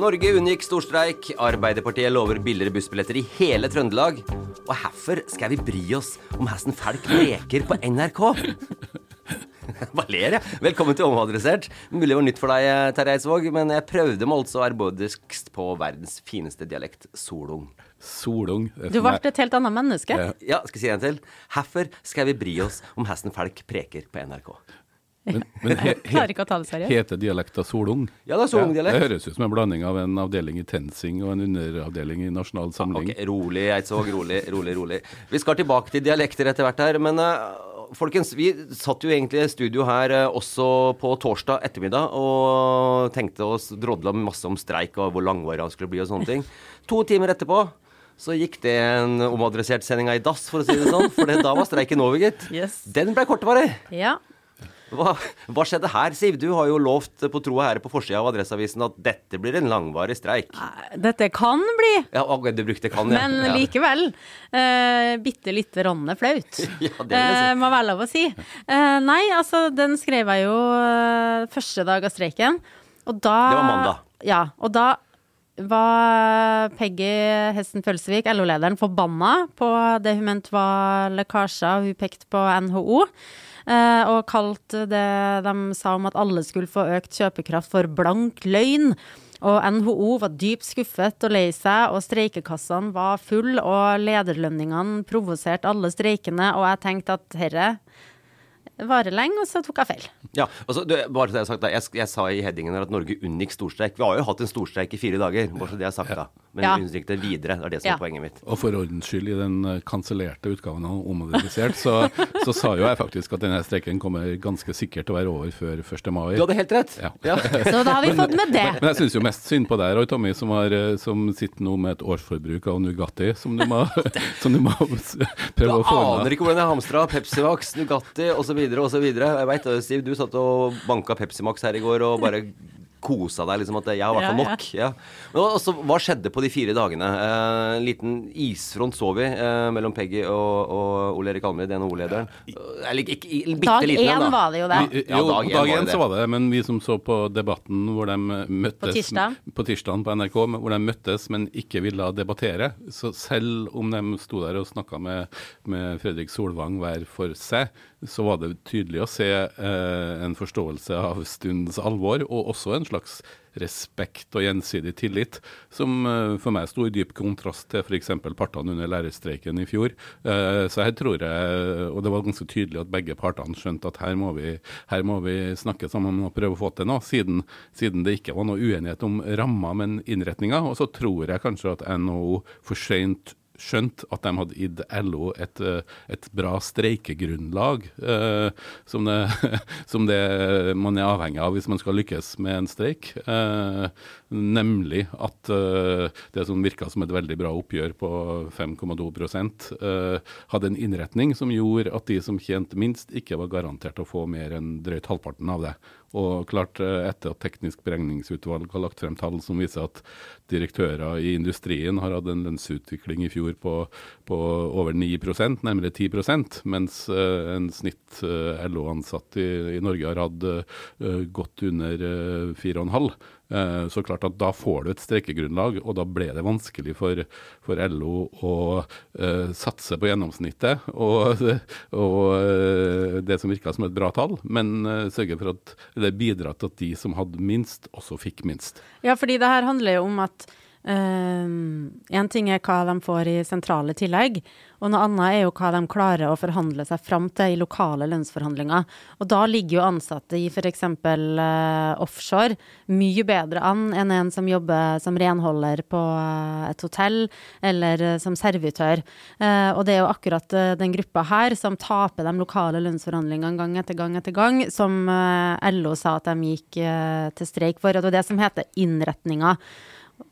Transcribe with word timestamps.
Norge 0.00 0.30
unngikk 0.32 0.62
storstreik. 0.64 1.26
Arbeiderpartiet 1.44 2.08
lover 2.12 2.38
billigere 2.40 2.72
bussbilletter 2.72 3.18
i 3.20 3.24
hele 3.36 3.68
Trøndelag. 3.68 4.22
Og 4.30 4.70
hvorfor 4.70 5.20
skal 5.28 5.52
vi 5.52 5.58
bry 5.60 5.82
oss 5.98 6.14
om 6.38 6.48
hesten 6.48 6.72
folk 6.76 7.04
leker 7.12 7.66
på 7.68 7.76
NRK? 7.84 8.22
Hva 9.92 10.06
ler 10.08 10.38
jeg? 10.38 10.54
Velkommen 10.64 10.96
til 10.96 11.04
Omadressert. 11.04 11.68
Mulig 11.92 12.14
det 12.14 12.16
var 12.16 12.26
nytt 12.30 12.40
for 12.40 12.52
deg, 12.54 12.94
Terje 12.96 13.18
Eidsvåg, 13.18 13.50
men 13.54 13.74
jeg 13.76 13.86
prøvde 13.92 14.28
meg 14.30 14.42
altså 14.42 14.64
ærbødigst 14.64 15.52
på 15.54 15.68
verdens 15.80 16.18
fineste 16.26 16.68
dialekt, 16.70 17.04
solung. 17.12 17.68
Solung. 18.00 18.70
Du 18.80 19.02
ble 19.04 19.18
et 19.20 19.44
helt 19.44 19.56
annet 19.60 19.76
menneske. 19.82 20.16
Ja. 20.40 20.62
Skal 20.64 20.80
jeg 20.80 20.86
si 20.86 20.94
en 20.96 21.04
til? 21.04 21.24
Hvorfor 21.52 21.92
skal 22.00 22.32
vi 22.32 22.40
bry 22.40 22.60
oss 22.64 22.80
om 22.96 23.08
hesten 23.10 23.36
folk 23.36 23.66
preker 23.68 24.08
på 24.08 24.24
NRK? 24.32 24.54
Men, 25.24 25.42
men 25.62 25.76
he, 25.76 25.94
ta 26.04 26.58
det 26.58 26.86
heter 26.88 27.18
dialekta 27.20 27.64
solung? 27.64 28.06
Ja, 28.24 28.38
det 28.38 28.46
er 28.46 28.52
solungdialekt. 28.54 28.96
det 28.96 29.08
høres 29.08 29.26
ut 29.28 29.34
som 29.36 29.44
en 29.44 29.52
blanding 29.52 29.82
av 29.84 29.98
en 30.00 30.20
avdeling 30.22 30.60
i 30.62 30.64
TenSing 30.64 31.20
og 31.24 31.34
en 31.34 31.44
underavdeling 31.44 32.22
i 32.24 32.30
Nasjonal 32.32 32.72
Samling. 32.72 33.10
Ok, 33.12 33.20
Rolig, 33.28 33.66
Eidsvåg. 33.74 34.08
Rolig, 34.14 34.40
rolig, 34.52 34.76
rolig. 34.78 35.00
Vi 35.28 35.42
skal 35.42 35.58
tilbake 35.60 35.92
til 35.92 36.06
dialekter 36.06 36.48
etter 36.48 36.64
hvert 36.64 36.80
her, 36.80 36.98
men 37.04 37.20
uh, 37.20 37.92
folkens, 37.98 38.32
vi 38.38 38.48
satt 38.76 39.04
jo 39.04 39.12
egentlig 39.12 39.44
i 39.44 39.52
studio 39.52 39.84
her 39.88 40.16
uh, 40.22 40.38
også 40.40 40.70
på 41.02 41.12
torsdag 41.20 41.68
ettermiddag 41.68 42.16
og 42.16 43.12
tenkte 43.12 43.44
oss 43.44 43.70
drodla 43.76 44.16
masse 44.16 44.48
om 44.48 44.56
streik 44.60 44.96
og 44.96 45.12
hvor 45.12 45.26
langvarig 45.26 45.66
han 45.66 45.74
skulle 45.74 45.92
bli 45.92 46.00
og 46.00 46.08
sånne 46.14 46.30
ting. 46.32 46.48
To 46.88 47.04
timer 47.04 47.34
etterpå 47.36 47.66
så 48.20 48.34
gikk 48.36 48.58
det 48.64 48.74
en 48.76 49.20
omadressert 49.30 49.84
sending 49.84 50.10
i 50.12 50.20
dass, 50.20 50.48
for 50.52 50.60
å 50.60 50.66
si 50.66 50.76
det 50.76 50.90
sånn. 50.92 51.08
For 51.14 51.28
det, 51.28 51.38
da 51.44 51.54
var 51.56 51.64
streiken 51.68 52.02
over, 52.04 52.20
gitt. 52.20 52.42
Yes. 52.52 52.82
Den 52.84 53.14
ble 53.16 53.24
kortvarig. 53.28 53.70
Ja. 53.96 54.18
Hva, 54.90 55.14
hva 55.50 55.64
skjedde 55.68 55.90
her, 55.92 56.14
Siv? 56.18 56.38
Du 56.40 56.48
har 56.56 56.68
jo 56.70 56.78
lovt 56.82 57.24
på 57.30 57.42
tro 57.44 57.58
og 57.58 57.64
ære 57.66 57.82
på 57.84 57.90
forsida 57.92 58.18
av 58.20 58.30
Adresseavisen 58.32 58.82
at 58.86 58.96
dette 59.00 59.38
blir 59.42 59.58
en 59.60 59.68
langvarig 59.70 60.16
streik. 60.18 60.50
Dette 60.98 61.30
kan 61.34 61.62
bli, 61.78 61.92
Ja, 62.16 62.24
du 62.26 62.62
brukte 62.66 62.90
kan, 62.92 63.10
ja. 63.12 63.22
men 63.26 63.54
likevel 63.54 64.08
eh, 64.08 65.14
bitte 65.22 65.54
lite 65.54 65.86
rann 65.86 66.08
flaut. 66.18 66.62
Ja, 66.84 66.94
det 66.96 67.10
vil 67.10 67.16
jeg 67.18 67.36
si. 67.36 67.44
Eh, 67.50 67.54
må 67.60 67.70
være 67.70 67.88
lov 67.92 68.04
å 68.04 68.08
si. 68.10 68.24
Eh, 68.30 68.96
nei, 69.04 69.22
altså, 69.36 69.66
den 69.74 69.96
skrev 70.00 70.30
jeg 70.34 70.46
jo 70.48 70.58
første 71.54 71.86
dag 71.86 72.06
av 72.06 72.14
streiken. 72.14 72.58
Og 73.08 73.20
da 73.22 73.36
Det 73.50 73.60
var 73.60 73.68
mandag. 73.68 74.02
Ja, 74.26 74.42
og 74.60 74.74
da 74.74 74.88
var 75.68 76.70
Peggy 76.78 77.10
Hesten 77.56 77.84
Følsvik, 77.84 78.28
LO-lederen, 78.30 78.78
forbanna 78.80 79.48
på 79.58 79.68
det 80.04 80.14
hun 80.18 80.28
mente 80.28 80.52
var 80.54 81.12
lekkasjer. 81.12 81.86
Hun 81.86 81.96
pekte 81.98 82.28
på 82.30 82.42
NHO. 82.66 83.02
eh, 83.66 84.04
og 84.08 84.26
kalte 84.30 84.86
det 84.88 85.44
de 85.44 85.54
sa 85.76 85.94
om 85.94 86.06
at 86.06 86.16
alle 86.16 86.42
skulle 86.46 86.70
få 86.70 86.86
økt 86.96 87.18
kjøpekraft 87.18 87.70
for 87.70 87.86
blank 87.86 88.44
løgn. 88.44 88.94
Og 89.40 89.58
NHO 89.72 90.18
var 90.20 90.34
dypt 90.36 90.66
skuffet 90.68 91.24
og 91.24 91.32
lei 91.32 91.48
seg, 91.56 91.94
og 91.94 92.02
streikekassene 92.04 92.92
var 92.92 93.20
full, 93.22 93.56
og 93.58 94.02
lederlønningene 94.02 95.04
provoserte 95.08 95.70
alle 95.70 95.88
streikende, 95.92 96.52
og 96.58 96.66
jeg 96.68 96.82
tenkte 96.84 97.16
at 97.16 97.38
herre 97.40 97.70
varer 98.88 99.14
lenge, 99.14 99.40
og 99.42 99.48
så 99.48 99.62
tok 99.64 99.80
jeg 99.82 99.86
feil. 99.90 100.06
Ja, 100.36 100.46
altså, 100.66 100.84
du, 100.86 100.94
bare 101.10 101.32
det 101.32 101.40
Jeg 101.42 101.46
sagt 101.50 101.60
da, 101.64 101.68
jeg, 101.72 101.82
jeg 102.00 102.08
sa 102.08 102.26
i 102.30 102.40
headingen 102.44 102.74
her 102.76 102.86
at 102.86 102.92
Norge 102.94 103.16
unngikk 103.26 103.52
storstreik. 103.56 103.96
Vi 103.98 104.04
har 104.06 104.20
jo 104.20 104.26
hatt 104.28 104.40
en 104.44 104.50
storstreik 104.50 104.94
i 104.94 105.00
fire 105.00 105.18
dager, 105.20 105.48
bare 105.56 105.72
så 105.72 105.78
det 105.80 105.86
er 105.88 105.94
sagt 105.96 106.14
da. 106.16 106.28
Men 106.54 106.64
Ja. 106.64 106.76
vi 106.76 106.86
unngikk 106.88 107.06
det 107.06 107.18
videre. 107.22 107.56
Det 107.60 107.64
er 107.66 107.70
det 107.76 107.82
som 107.82 107.88
Ja. 107.90 107.94
er 107.94 107.98
poenget 108.02 108.22
mitt. 108.22 108.40
Og 108.46 108.58
for 108.58 108.74
ordens 108.74 109.06
skyld, 109.06 109.28
i 109.30 109.36
den 109.38 109.64
eh, 109.64 109.80
kansellerte 109.86 110.50
utgaven 110.50 110.84
av 110.84 111.06
Omodifisert, 111.06 111.76
så, 111.78 112.10
så 112.44 112.54
sa 112.54 112.72
jo 112.74 112.82
jeg 112.86 112.98
faktisk 112.98 113.32
at 113.36 113.40
denne 113.44 113.60
streiken 113.62 114.00
kommer 114.02 114.26
ganske 114.42 114.74
sikkert 114.74 115.06
til 115.06 115.14
å 115.14 115.18
være 115.20 115.30
over 115.30 115.50
før 115.54 115.78
1. 115.84 116.10
mai. 116.12 116.34
Du 116.34 116.42
hadde 116.42 116.56
helt 116.58 116.72
rett. 116.74 116.96
Ja. 117.00 117.12
Ja. 117.24 117.36
Så 117.70 117.84
da 117.86 117.94
har 117.98 118.02
vi 118.02 118.12
fått 118.18 118.34
med 118.34 118.50
det. 118.52 118.64
Men 118.80 118.88
jeg 118.90 118.98
syns 118.98 119.14
jo 119.14 119.22
mest 119.22 119.46
synd 119.46 119.68
på 119.70 119.78
deg, 119.78 119.94
Roy 119.96 120.06
Tommy, 120.10 120.32
som, 120.34 120.50
har, 120.56 120.72
eh, 120.74 120.96
som 120.98 121.28
sitter 121.36 121.62
nå 121.62 121.76
med 121.78 121.98
et 121.98 122.02
årsforbruk 122.02 122.66
av 122.72 122.80
Nugatti, 122.82 123.30
som 123.38 123.54
du 123.56 123.64
må, 123.70 123.84
som 124.42 124.52
du 124.52 124.58
må 124.64 124.74
Du 124.80 124.96
prøve 125.54 125.78
å 125.80 125.86
få 125.86 125.96
Du 126.00 126.20
aner 126.24 126.34
ikke 126.34 126.46
hvordan 126.48 126.62
jeg 126.64 126.70
hamstra 126.72 127.06
Pepsi 127.10 127.42
Max, 127.46 127.74
Nugatti 127.78 128.30
osv. 128.34 128.58
osv. 128.78 129.02
Jeg 129.10 129.46
veit 129.50 129.62
det, 129.64 129.82
Siv, 129.84 130.04
du 130.04 130.14
satt 130.14 130.34
og 130.34 130.74
banka 130.86 131.14
Pepsi 131.18 131.42
Max 131.42 131.62
her 131.62 131.74
i 131.74 131.80
går 131.80 132.02
og 132.02 132.20
bare 132.20 132.44
kosa 133.00 133.46
deg, 133.48 133.62
liksom 133.62 133.78
at 133.78 133.86
jeg 133.96 134.02
har 134.04 134.12
i 134.12 134.18
hvert 134.18 134.26
fall 134.28 134.36
Ja, 134.36 134.44
ja. 134.44 134.50
nok. 134.52 134.64
Ja. 134.76 134.88
Men 135.32 135.44
altså, 135.56 135.72
hva 135.88 135.96
skjedde 135.96 136.28
på 136.34 136.42
de 136.44 136.50
fire 136.52 136.74
dagene? 136.76 137.06
Eh, 137.08 137.76
en 137.78 137.84
liten 137.86 138.10
isfront 138.36 138.92
så 138.92 139.14
vi 139.16 139.24
eh, 139.24 139.70
mellom 139.72 139.94
Peggy 139.96 140.20
og, 140.28 140.68
og 140.68 141.16
Ole 141.16 141.32
Erik 141.32 141.46
Almrid, 141.48 141.72
NHO-lederen. 141.72 142.28
Eller 142.90 143.00
ikke, 143.08 143.24
ikke 143.24 143.54
bitte 143.56 143.70
Dag 143.70 143.86
liten 143.88 144.04
en, 144.04 144.12
én 144.18 144.24
da. 144.26 144.28
var 144.34 144.52
det 144.52 144.60
jo 144.60 144.68
det. 144.68 144.80
Jo, 144.84 145.04
Ja, 145.08 145.22
dag 145.30 145.48
én 145.48 145.54
dag 145.56 145.72
én 145.78 145.88
så 145.88 145.96
var 146.02 146.12
det, 146.12 146.26
men 146.36 146.50
vi 146.52 146.60
som 146.68 146.76
så 146.84 146.98
på 147.00 147.16
debatten 147.32 147.88
hvor 147.96 148.12
de 148.12 148.18
møttes 148.20 148.84
På 148.84 148.92
tirsdag. 148.92 149.38
på 149.56 149.64
tirsdagen 149.70 150.04
på 150.04 150.18
NRK, 150.20 150.36
hvor 150.60 150.76
de 150.76 150.82
møttes, 150.84 151.30
men 151.32 151.48
ikke 151.56 151.80
ville 151.88 152.10
debattere, 152.20 152.74
så 152.92 153.14
selv 153.16 153.72
om 153.72 153.88
de 153.96 154.04
sto 154.20 154.44
der 154.44 154.60
og 154.60 154.68
snakka 154.68 155.00
med, 155.00 155.40
med 155.64 156.04
Fredrik 156.04 156.28
Solvang 156.28 156.76
hver 156.84 157.08
for 157.08 157.32
seg, 157.32 157.72
så 158.06 158.24
var 158.24 158.40
det 158.40 158.54
tydelig 158.68 159.02
å 159.04 159.10
se 159.10 159.28
eh, 159.28 160.24
en 160.24 160.36
forståelse 160.36 160.96
av 160.96 161.20
stundens 161.28 161.80
alvor, 161.82 162.24
og 162.28 162.52
også 162.54 162.74
en 162.76 162.86
slags 162.88 163.20
respekt 163.58 164.36
og 164.38 164.44
gjensidig 164.44 164.94
tillit, 165.00 165.40
som 165.74 166.06
eh, 166.08 166.36
for 166.40 166.54
meg 166.54 166.70
sto 166.70 166.86
i 166.86 166.92
dyp 166.94 167.12
kontrast 167.18 167.68
til 167.72 167.82
f.eks. 167.82 168.12
partene 168.38 168.72
under 168.72 168.88
lærerstreiken 168.88 169.60
i 169.60 169.66
fjor. 169.68 169.92
Eh, 170.24 170.64
så 170.72 170.86
her 170.86 170.94
tror 170.96 171.20
jeg, 171.20 171.90
og 171.90 172.00
det 172.06 172.14
var 172.14 172.24
ganske 172.24 172.46
tydelig 172.48 172.80
at 172.84 172.92
begge 172.94 173.18
partene 173.20 173.58
skjønte 173.58 173.90
at 173.90 174.00
her 174.04 174.16
må 174.18 174.32
vi, 174.38 174.54
her 174.92 175.04
må 175.04 175.18
vi 175.26 175.36
snakke 175.60 175.90
sammen 175.92 176.22
og 176.24 176.32
prøve 176.36 176.56
å 176.56 176.62
få 176.62 176.72
til 176.78 176.88
noe, 176.88 177.04
siden, 177.04 177.44
siden 177.76 178.06
det 178.06 178.20
ikke 178.20 178.36
var 178.38 178.48
noe 178.48 178.60
uenighet 178.60 179.04
om 179.04 179.20
rammer, 179.40 179.76
men 179.82 180.00
innretninger. 180.06 180.70
Og 180.70 180.78
så 180.80 180.88
tror 180.94 181.28
jeg 181.28 181.44
kanskje 181.44 181.76
at 181.76 181.84
NHO 182.00 182.40
for 182.64 182.80
sent 182.80 183.34
skjønt 183.60 184.04
at 184.10 184.24
de 184.24 184.32
hadde 184.38 184.56
gitt 184.58 184.82
LO 185.04 185.30
et, 185.40 185.60
eh, 185.60 185.82
et 186.12 186.28
bra 186.36 186.56
streikegrunnlag, 186.64 187.86
eh, 188.02 188.48
som, 188.88 189.08
det, 189.08 189.18
som 189.92 190.08
det 190.08 190.20
man 190.78 190.98
er 190.98 191.08
avhengig 191.10 191.42
av 191.44 191.54
hvis 191.56 191.68
man 191.70 191.80
skal 191.82 191.98
lykkes 192.00 192.34
med 192.42 192.62
en 192.62 192.70
streik. 192.70 193.12
Eh, 193.26 193.86
nemlig 194.30 195.04
at 195.18 195.50
uh, 195.50 196.06
det 196.32 196.46
som 196.46 196.62
virka 196.62 196.88
som 196.90 197.02
et 197.02 197.12
veldig 197.12 197.36
bra 197.40 197.52
oppgjør 197.56 197.94
på 197.98 198.10
5,2 198.54 199.10
uh, 199.82 200.18
hadde 200.54 200.70
en 200.70 200.78
innretning 200.78 201.34
som 201.34 201.52
gjorde 201.52 201.94
at 201.94 202.06
de 202.10 202.20
som 202.22 202.38
tjente 202.38 202.78
minst, 202.78 203.10
ikke 203.10 203.38
var 203.40 203.50
garantert 203.50 203.98
å 203.98 204.08
få 204.08 204.26
mer 204.30 204.54
enn 204.56 204.78
drøyt 204.86 205.10
halvparten 205.10 205.50
av 205.50 205.66
det. 205.66 205.74
Og 206.10 206.42
klart, 206.50 206.80
eh, 206.82 207.04
etter 207.06 207.30
at 207.30 207.38
Teknisk 207.38 207.84
beregningsutvalg 207.86 208.72
har 208.72 208.82
lagt 208.82 208.98
frem 208.98 209.14
tall 209.14 209.36
som 209.44 209.60
viser 209.62 209.84
at 209.86 210.00
direktører 210.50 211.20
i 211.22 211.36
industrien 211.36 212.00
har 212.02 212.16
hatt 212.16 212.26
en 212.26 212.42
lønnsutvikling 212.48 213.22
i 213.22 213.30
fjor 213.30 213.54
på, 213.62 213.74
på 214.26 214.38
over 214.74 214.90
9% 214.98 215.62
nærmere 215.62 215.92
10 215.94 216.66
mens 216.66 217.04
en 217.14 217.70
snitt 217.70 218.18
LO-ansatt 218.26 219.38
i, 219.38 219.46
i, 219.76 219.84
Norge 219.86 220.10
har 220.10 220.18
hatt 220.18 220.48
godt 221.30 221.62
under 221.70 222.02
4,5 222.58 223.14
Eh, 223.14 223.39
så 223.90 224.02
klart 224.06 224.24
at 224.26 224.36
da 224.38 224.52
får 224.54 224.84
du 224.84 224.90
et 224.92 225.02
streikegrunnlag, 225.02 225.80
og 225.82 225.96
da 225.98 226.04
ble 226.06 226.28
det 226.36 226.44
vanskelig 226.46 226.94
for, 226.98 227.22
for 227.66 227.82
LO 227.90 228.28
å 228.46 228.54
uh, 228.84 229.50
satse 229.56 229.98
på 229.98 230.10
gjennomsnittet 230.10 230.86
og, 230.94 231.42
og 231.96 232.18
uh, 232.36 233.18
det 233.26 233.40
som 233.42 233.50
virka 233.50 233.74
som 233.74 233.88
et 233.88 233.96
bra 233.96 234.12
tall, 234.14 234.36
men 234.44 234.86
sørge 235.10 235.38
for 235.40 235.54
at 235.56 235.74
det 235.98 236.14
bidra 236.20 236.54
til 236.54 236.70
at 236.70 236.80
de 236.80 236.92
som 236.98 237.18
hadde 237.18 237.42
minst, 237.42 237.90
også 237.96 238.20
fikk 238.20 238.44
minst. 238.48 238.82
Ja, 239.06 239.18
fordi 239.18 239.40
det 239.40 239.50
her 239.50 239.66
handler 239.66 239.98
jo 239.98 240.06
om 240.06 240.22
at 240.22 240.46
Én 240.80 241.92
um, 242.08 242.28
ting 242.32 242.46
er 242.48 242.60
hva 242.64 242.86
de 242.88 242.94
får 243.04 243.28
i 243.28 243.34
sentrale 243.44 243.92
tillegg, 243.92 244.38
og 244.80 244.88
noe 244.88 245.02
annet 245.04 245.26
er 245.26 245.42
jo 245.42 245.50
hva 245.52 245.68
de 245.74 245.80
klarer 245.92 246.30
å 246.30 246.38
forhandle 246.40 246.86
seg 246.88 247.02
fram 247.04 247.26
til 247.36 247.52
i 247.52 247.58
lokale 247.60 248.06
lønnsforhandlinger. 248.08 248.86
Og 249.20 249.28
da 249.28 249.42
ligger 249.44 249.76
jo 249.76 249.82
ansatte 249.84 250.38
i 250.40 250.46
f.eks. 250.48 250.86
Uh, 251.04 252.00
offshore 252.00 252.56
mye 252.88 253.26
bedre 253.28 253.60
an 253.60 253.90
enn 253.92 254.14
en 254.16 254.32
som 254.32 254.48
jobber 254.48 255.02
som 255.04 255.20
renholder 255.20 255.84
på 255.84 256.00
uh, 256.00 256.64
et 256.70 256.86
hotell, 256.86 257.20
eller 257.60 258.06
uh, 258.14 258.16
som 258.22 258.38
servitør. 258.40 259.04
Uh, 259.36 259.76
og 259.76 259.84
det 259.84 259.98
er 259.98 260.02
jo 260.06 260.08
akkurat 260.08 260.58
den 260.80 260.96
gruppa 260.96 261.26
her 261.28 261.60
som 261.60 261.76
taper 261.76 262.24
de 262.24 262.36
lokale 262.40 262.80
lønnsforhandlingene 262.80 263.60
gang 263.60 263.76
etter 263.76 264.00
gang 264.00 264.16
etter 264.16 264.32
gang, 264.32 264.64
som 264.72 265.04
LO 265.04 265.92
sa 265.98 266.16
at 266.16 266.32
de 266.32 266.54
gikk 266.54 266.80
til 267.36 267.48
streik 267.48 267.84
for. 267.84 267.92
Og 267.92 268.00
det 268.00 268.14
er 268.14 268.20
det 268.22 268.28
som 268.32 268.40
heter 268.40 268.68
innretninga. 268.80 269.58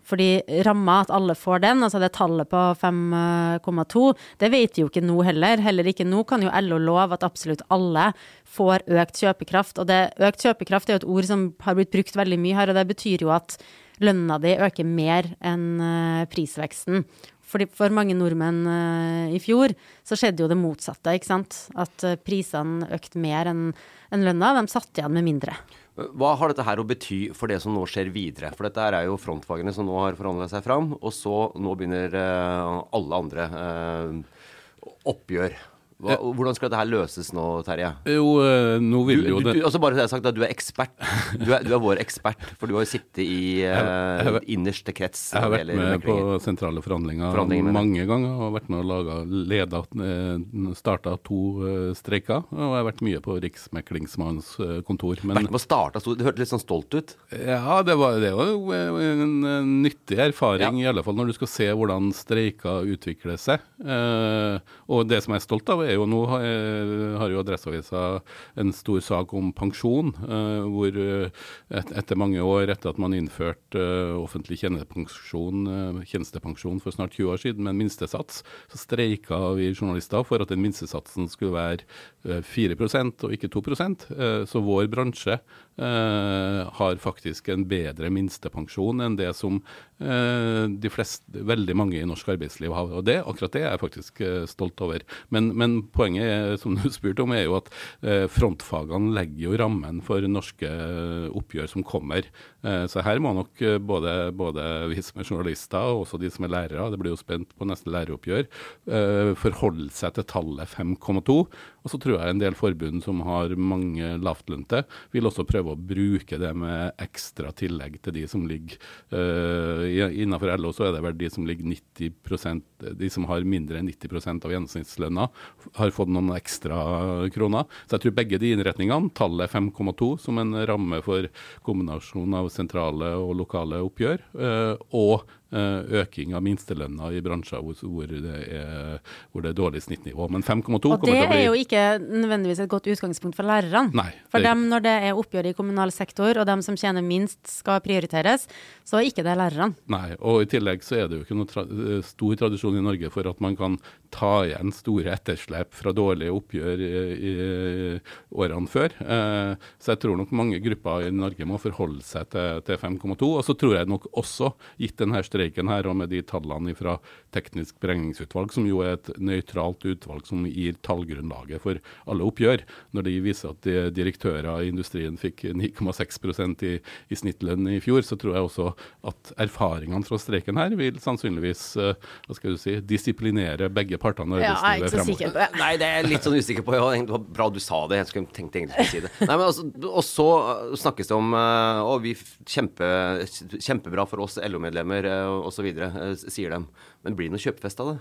Fordi 0.09 0.29
ramma, 0.65 1.03
at 1.05 1.13
alle 1.13 1.35
får 1.37 1.63
den, 1.67 1.83
altså 1.85 2.01
det 2.01 2.13
tallet 2.17 2.49
på 2.49 2.61
5,2, 2.81 4.05
det 4.41 4.53
vet 4.55 4.81
jo 4.81 4.89
ikke 4.89 5.05
nå 5.05 5.19
heller. 5.27 5.61
Heller 5.65 5.91
ikke 5.91 6.07
nå 6.09 6.23
kan 6.29 6.45
jo 6.45 6.53
LO 6.65 6.79
love 6.81 7.19
at 7.19 7.27
absolutt 7.27 7.65
alle 7.75 8.11
får 8.49 8.87
økt 8.89 9.21
kjøpekraft. 9.25 9.83
Og 9.83 9.91
det, 9.91 10.01
økt 10.31 10.47
kjøpekraft 10.47 10.89
er 10.89 10.97
jo 10.97 11.03
et 11.03 11.11
ord 11.17 11.29
som 11.29 11.45
har 11.67 11.77
blitt 11.79 11.93
brukt 11.95 12.17
veldig 12.17 12.41
mye 12.41 12.57
her, 12.57 12.73
og 12.73 12.81
det 12.81 12.89
betyr 12.93 13.27
jo 13.27 13.35
at 13.37 13.59
lønna 14.05 14.39
di 14.43 14.55
øker 14.63 14.87
mer 14.87 15.33
enn 15.45 15.67
eh, 15.83 16.25
prisveksten. 16.31 17.03
Fordi 17.49 17.69
for 17.73 17.93
mange 17.95 18.17
nordmenn 18.17 18.61
uh, 18.69 19.33
i 19.33 19.41
fjor 19.43 19.73
så 20.07 20.19
skjedde 20.19 20.45
jo 20.45 20.51
det 20.51 20.59
motsatte, 20.61 21.15
ikke 21.17 21.31
sant. 21.31 21.57
At 21.79 22.05
uh, 22.05 22.19
prisene 22.21 22.89
økte 22.95 23.21
mer 23.23 23.51
enn 23.51 23.71
en 24.13 24.25
lønna. 24.25 24.55
De 24.59 24.73
satt 24.73 25.01
igjen 25.01 25.15
med 25.17 25.27
mindre. 25.27 25.57
Hva 25.97 26.35
har 26.39 26.53
dette 26.53 26.67
her 26.67 26.79
å 26.79 26.87
bety 26.87 27.21
for 27.35 27.51
det 27.51 27.59
som 27.65 27.75
nå 27.75 27.83
skjer 27.91 28.13
videre? 28.15 28.53
For 28.57 28.69
dette 28.69 28.85
er 28.85 29.09
jo 29.09 29.19
frontfagene 29.21 29.75
som 29.75 29.89
nå 29.89 29.97
har 30.05 30.19
forhandla 30.19 30.47
seg 30.53 30.63
fram, 30.67 30.93
og 31.01 31.11
så 31.15 31.49
nå 31.59 31.75
begynner 31.79 32.15
uh, 32.15 32.85
alle 32.95 33.25
andre 33.25 33.49
oppgjør. 35.09 35.57
Hva, 35.99 36.15
hvordan 36.23 36.55
skal 36.55 36.69
dette 36.69 36.79
her 36.79 36.87
løses 36.87 37.33
nå, 37.35 37.45
Terje? 37.67 37.89
Jo, 38.07 38.27
eh, 38.47 38.77
nå 38.79 39.01
vil 39.09 39.25
du, 39.25 39.31
jo 39.33 39.39
det 39.43 39.57
du, 39.57 39.65
altså 39.67 39.81
Bare 39.83 39.97
har 39.99 40.05
jeg 40.05 40.13
sagt 40.13 40.29
at 40.31 40.37
du 40.37 40.45
er 40.47 40.53
ekspert. 40.53 40.93
Du 41.43 41.51
er, 41.51 41.65
du 41.67 41.73
er 41.75 41.81
vår 41.83 41.99
ekspert, 41.99 42.39
for 42.61 42.71
du 42.71 42.77
har 42.77 42.85
jo 42.85 42.91
sittet 42.93 43.25
i 43.25 43.65
uh, 43.67 44.39
innerste 44.47 44.95
krets. 44.95 45.25
Jeg 45.35 45.43
har 45.43 45.51
vært 45.51 45.73
med 45.75 46.05
på 46.05 46.15
sentrale 46.43 46.83
forhandlinger, 46.85 47.33
forhandlinger 47.35 47.75
mange 47.75 48.07
ganger 48.07 48.45
og 48.47 48.55
vært 48.55 48.71
med 48.71 48.81
og 48.85 48.89
laga, 48.93 49.17
leda, 49.27 49.83
eh, 50.07 50.71
starta 50.79 51.17
to 51.27 51.41
streiker. 51.99 52.47
Og 52.55 52.63
jeg 52.63 52.77
har 52.77 52.87
vært 52.93 53.03
mye 53.09 53.23
på 53.25 53.37
Riksmeklingsmannens 53.43 54.55
kontor. 54.87 55.19
Men, 55.25 55.41
vært 55.41 55.51
med 55.51 55.61
å 55.61 55.63
starte, 55.63 56.03
Det 56.07 56.27
hørtes 56.29 56.45
litt 56.45 56.53
sånn 56.53 56.63
stolt 56.63 56.95
ut? 56.95 57.17
Ja, 57.35 57.81
det 57.87 57.99
var, 57.99 58.21
det 58.23 58.33
var 58.39 58.53
jo 58.53 58.71
en, 58.75 59.37
en 59.51 59.75
nyttig 59.83 60.19
erfaring, 60.29 60.81
ja. 60.81 60.87
i 60.87 60.91
alle 60.91 61.03
fall 61.07 61.17
når 61.19 61.31
du 61.31 61.37
skal 61.37 61.51
se 61.51 61.67
hvordan 61.71 62.11
streiker 62.17 62.87
utvikler 62.89 63.39
seg. 63.41 63.63
Eh, 63.79 64.59
og 64.91 65.09
det 65.09 65.21
som 65.25 65.35
jeg 65.35 65.43
er 65.43 65.45
stolt 65.47 65.71
av, 65.73 65.83
er 65.85 65.97
jo 65.97 66.07
nå 66.09 66.23
har, 66.31 66.47
har 67.23 67.33
jo 67.33 67.41
Adresseavisa 67.43 68.03
en 68.59 68.73
stor 68.77 69.03
sak 69.05 69.35
om 69.39 69.53
pensjon, 69.57 70.13
eh, 70.27 70.67
hvor 70.69 70.99
uh, 70.99 71.45
et, 71.69 71.93
etter 72.01 72.19
mange 72.19 72.43
år 72.43 72.73
etter 72.73 72.93
at 72.93 73.01
man 73.01 73.15
innførte 73.17 73.79
eh, 73.79 74.15
offentlig 74.19 74.61
tjenestepensjon, 74.63 76.03
tjenestepensjon 76.09 76.83
for 76.83 76.95
snart 76.95 77.17
20 77.17 77.33
år 77.35 77.43
siden 77.43 77.65
med 77.65 77.75
en 77.75 77.83
minstesats, 77.85 78.43
så 78.71 78.81
streika 78.81 79.41
vi 79.59 79.71
journalister 79.73 80.25
for 80.27 80.43
at 80.43 80.53
den 80.53 80.63
minstesatsen 80.65 81.29
skulle 81.31 81.57
være 81.57 82.43
4% 82.45 83.25
og 83.27 83.35
ikke 83.35 83.51
2% 83.53 84.05
Så 84.51 84.61
vår 84.65 84.89
bransje 84.91 85.39
har 85.79 86.97
faktisk 87.03 87.49
en 87.53 87.65
bedre 87.71 88.11
minstepensjon 88.11 89.05
enn 89.05 89.19
det 89.19 89.31
som 89.39 89.61
de 89.99 90.91
fleste, 90.93 91.41
veldig 91.49 91.75
mange 91.75 91.99
i 91.99 92.07
norsk 92.07 92.29
arbeidsliv 92.35 92.71
har. 92.75 92.93
Og 93.01 93.07
det, 93.07 93.17
akkurat 93.27 93.55
det 93.55 93.63
er 93.65 93.73
jeg 93.73 93.83
faktisk 93.83 94.21
stolt 94.51 94.79
over. 94.85 95.03
Men, 95.35 95.51
men 95.59 95.81
poenget 95.95 96.59
som 96.63 96.77
du 96.77 96.87
spurte 96.95 97.25
om, 97.25 97.35
er 97.35 97.47
jo 97.47 97.57
at 97.59 97.71
eh, 98.03 98.27
frontfagene 98.31 99.15
legger 99.17 99.49
jo 99.49 99.59
rammen 99.61 100.03
for 100.05 100.25
norske 100.31 100.69
eh, 100.69 101.29
oppgjør 101.39 101.71
som 101.73 101.87
kommer. 101.87 102.29
Eh, 102.63 102.85
så 102.91 103.05
her 103.07 103.23
må 103.23 103.35
nok 103.37 103.63
både, 103.85 104.15
både, 104.37 104.67
vi 104.93 105.03
som 105.05 105.21
er 105.21 105.29
journalister 105.29 105.93
og 105.93 106.05
også 106.05 106.21
de 106.21 106.31
som 106.33 106.47
er 106.47 106.55
lærere, 106.55 106.91
det 106.93 107.01
blir 107.01 107.15
jo 107.15 107.21
spent 107.21 107.55
på 107.59 107.67
neste 107.69 107.91
læreroppgjør, 107.93 108.47
forholde 109.39 109.89
seg 109.95 110.15
til 110.17 110.27
tallet 110.29 110.71
5,2. 110.71 111.37
Og 111.85 111.93
så 111.93 112.01
tror 112.01 112.19
jeg 112.19 112.35
en 112.35 112.41
del 112.41 112.57
forbund 112.59 113.03
som 113.05 113.21
har 113.27 113.55
mange 113.57 114.11
lavtlønte, 114.23 114.83
vil 115.15 115.29
også 115.29 115.47
prøve 115.49 115.73
å 115.73 115.79
bruke 115.79 116.39
det 116.41 116.51
med 116.59 116.99
ekstra 117.03 117.53
tillegg 117.57 117.99
til 118.05 118.17
de 118.19 118.25
som 118.31 118.45
ligger 118.49 118.79
Innenfor 119.89 120.53
LO 120.59 120.73
så 120.77 120.89
er 120.89 120.97
det 120.97 121.03
vel 121.05 121.17
de 121.19 121.31
som 121.33 121.47
ligger 121.49 121.69
90% 121.69 122.65
de 122.99 123.11
som 123.11 123.27
har 123.31 123.47
mindre 123.49 123.81
enn 123.81 123.89
90% 123.91 124.47
av 124.47 124.55
gjennomsnittslønna, 124.55 125.29
har 125.79 125.95
fått 125.95 126.13
noen 126.13 126.31
ekstra 126.37 126.79
kroner. 127.35 127.67
Så 127.87 127.97
jeg 127.97 128.05
tror 128.07 128.17
begge 128.21 128.41
de 128.43 128.53
innretningene, 128.55 129.13
tallet 129.19 129.51
5,2 129.51 130.13
som 130.23 130.39
en 130.43 130.55
ramme 130.69 131.01
for 131.07 131.27
kombinasjon 131.67 132.39
av 132.39 132.53
sentrale 132.55 133.15
og 133.19 133.35
lokale 133.43 133.83
oppgjør, 133.87 134.23
uh, 134.39 134.75
og 134.95 135.27
Eh, 135.29 135.38
øking 135.49 136.35
av 136.37 136.43
minstelønna 136.45 137.09
i 137.17 137.23
bransjer 137.25 137.63
hvor, 137.65 137.79
hvor, 137.81 138.11
det 138.11 138.35
er, 138.53 138.99
hvor, 139.33 139.45
det 139.45 139.53
er, 139.53 139.57
dårlig 139.57 139.81
snittnivå. 139.85 140.29
Men 140.33 140.45
5,2 140.45 140.67
kommer 140.67 140.83
til 140.83 140.93
å 140.93 140.99
bli 141.01 141.15
Og 141.15 141.17
det 141.17 141.39
er 141.39 141.45
jo 141.47 141.55
ikke 141.57 141.85
nødvendigvis 142.05 142.61
et 142.65 142.73
godt 142.73 142.91
utgangspunkt 142.93 143.39
for 143.39 143.49
lærerne. 143.49 143.95
Nei, 143.97 144.11
for 144.29 144.45
dem 144.45 144.67
når 144.69 144.85
det 144.85 144.95
er 145.09 145.21
oppgjør 145.21 145.51
i 145.51 145.55
kommunal 145.57 145.93
sektor, 145.95 146.37
og 146.37 146.49
dem 146.49 146.65
som 146.65 146.77
tjener 146.79 147.05
minst 147.05 147.41
skal 147.49 147.81
prioriteres, 147.85 148.45
så 148.85 149.01
er 149.01 149.09
ikke 149.09 149.25
det 149.27 149.39
lærerne. 149.41 149.79
Nei, 149.93 150.19
og 150.19 150.45
i 150.45 150.51
tillegg 150.53 150.85
så 150.85 151.01
er 151.01 151.09
det 151.09 151.19
jo 151.19 151.27
ikke 151.27 151.39
noen 151.39 151.51
tra 151.51 151.65
eh, 151.65 152.03
stor 152.07 152.39
tradisjon 152.45 152.79
i 152.79 152.85
Norge 152.85 153.13
for 153.15 153.29
at 153.31 153.41
man 153.45 153.57
kan 153.59 153.79
ta 154.15 154.33
igjen 154.47 154.73
store 154.73 155.13
etterslep 155.17 155.75
fra 155.77 155.93
dårlige 155.97 156.33
oppgjør 156.35 156.85
i, 156.85 156.93
i, 157.15 157.33
i 157.33 157.97
årene 158.37 158.71
før. 158.71 158.95
Eh, 159.01 159.69
så 159.81 159.95
jeg 159.95 160.03
tror 160.05 160.21
nok 160.21 160.33
mange 160.37 160.61
grupper 160.65 161.09
i 161.09 161.13
Norge 161.15 161.49
må 161.49 161.61
forholde 161.61 162.05
seg 162.07 162.31
til, 162.33 162.63
til 162.67 162.81
5,2. 162.81 163.17
Og 163.29 163.45
så 163.47 163.57
tror 163.59 163.79
jeg 163.79 163.91
nok 163.91 164.09
også, 164.13 164.53
gitt 164.81 164.99
denne 165.01 165.23
streiken 165.39 165.71
her, 165.71 165.87
og 165.87 165.97
med 166.03 166.11
de 166.11 166.23
tallene 166.27 166.75
fra 166.79 166.99
Teknisk 167.35 167.77
beregningsutvalg, 167.83 168.53
som 168.55 168.67
jo 168.67 168.81
er 168.83 168.97
et 168.97 169.11
nøytralt 169.21 169.85
utvalg 169.87 170.27
som 170.27 170.47
gir 170.49 170.79
tallgrunnlaget 170.87 171.63
for 171.63 171.79
alle 172.09 172.25
oppgjør, 172.27 172.65
når 172.97 173.07
de 173.07 173.17
viser 173.25 173.53
at 173.53 173.61
de 173.67 173.89
direktører 173.95 174.65
i 174.65 174.71
industrien 174.73 175.19
fikk 175.21 175.45
9,6 175.53 176.65
i, 176.65 176.73
i 176.81 177.19
snittlønn 177.19 177.69
i 177.69 177.81
fjor, 177.85 178.01
så 178.07 178.17
tror 178.19 178.35
jeg 178.35 178.49
også 178.49 178.71
at 179.13 179.33
erfaringene 179.45 180.09
fra 180.09 180.19
streiken 180.21 180.59
her 180.59 180.75
vil 180.79 180.99
sannsynligvis 181.03 181.65
uh, 181.79 181.93
hva 182.27 182.39
skal 182.39 182.57
du 182.57 182.61
si, 182.61 182.79
disiplinere 182.89 183.69
begge 183.73 184.01
partene 184.01 184.41
i 184.41 184.49
arbeidslivet 184.49 185.21
ja, 185.21 185.31
fremover. 185.31 185.59
Nei, 185.61 185.71
det 185.81 185.89
er 185.89 186.01
jeg 186.01 186.11
litt 186.15 186.27
sånn 186.27 186.39
usikker 186.39 186.67
på. 186.67 186.77
Ja, 186.79 186.89
det 186.97 187.13
var 187.13 187.25
bra 187.39 187.51
du 187.53 187.61
sa 187.63 187.85
det. 187.91 188.01
Jeg 188.03 188.11
skulle 188.11 188.33
tenkt 188.35 188.57
egentlig 188.59 188.81
å 188.81 188.89
si 188.89 189.05
det. 189.05 189.13
Nei, 189.21 189.35
men 189.35 189.47
altså, 189.51 189.67
og 189.93 190.05
så 190.07 190.29
eh, 190.39 190.75
snakkes 190.81 191.13
det 191.13 191.19
om 191.19 191.37
uh, 191.37 191.85
å, 191.85 191.99
vi 192.03 192.15
kjempe, 192.49 192.89
kjempebra 193.61 194.09
for 194.09 194.25
oss 194.25 194.39
LO-medlemmer 194.41 195.09
osv., 195.29 195.73
uh, 195.79 196.15
sier 196.19 196.55
de. 196.55 196.63
Men 197.05 197.19
blir 197.19 197.31
det 197.31 197.37
noe 197.37 197.47
kjøpefest 197.47 197.85
av 197.85 197.95
det? 197.95 197.99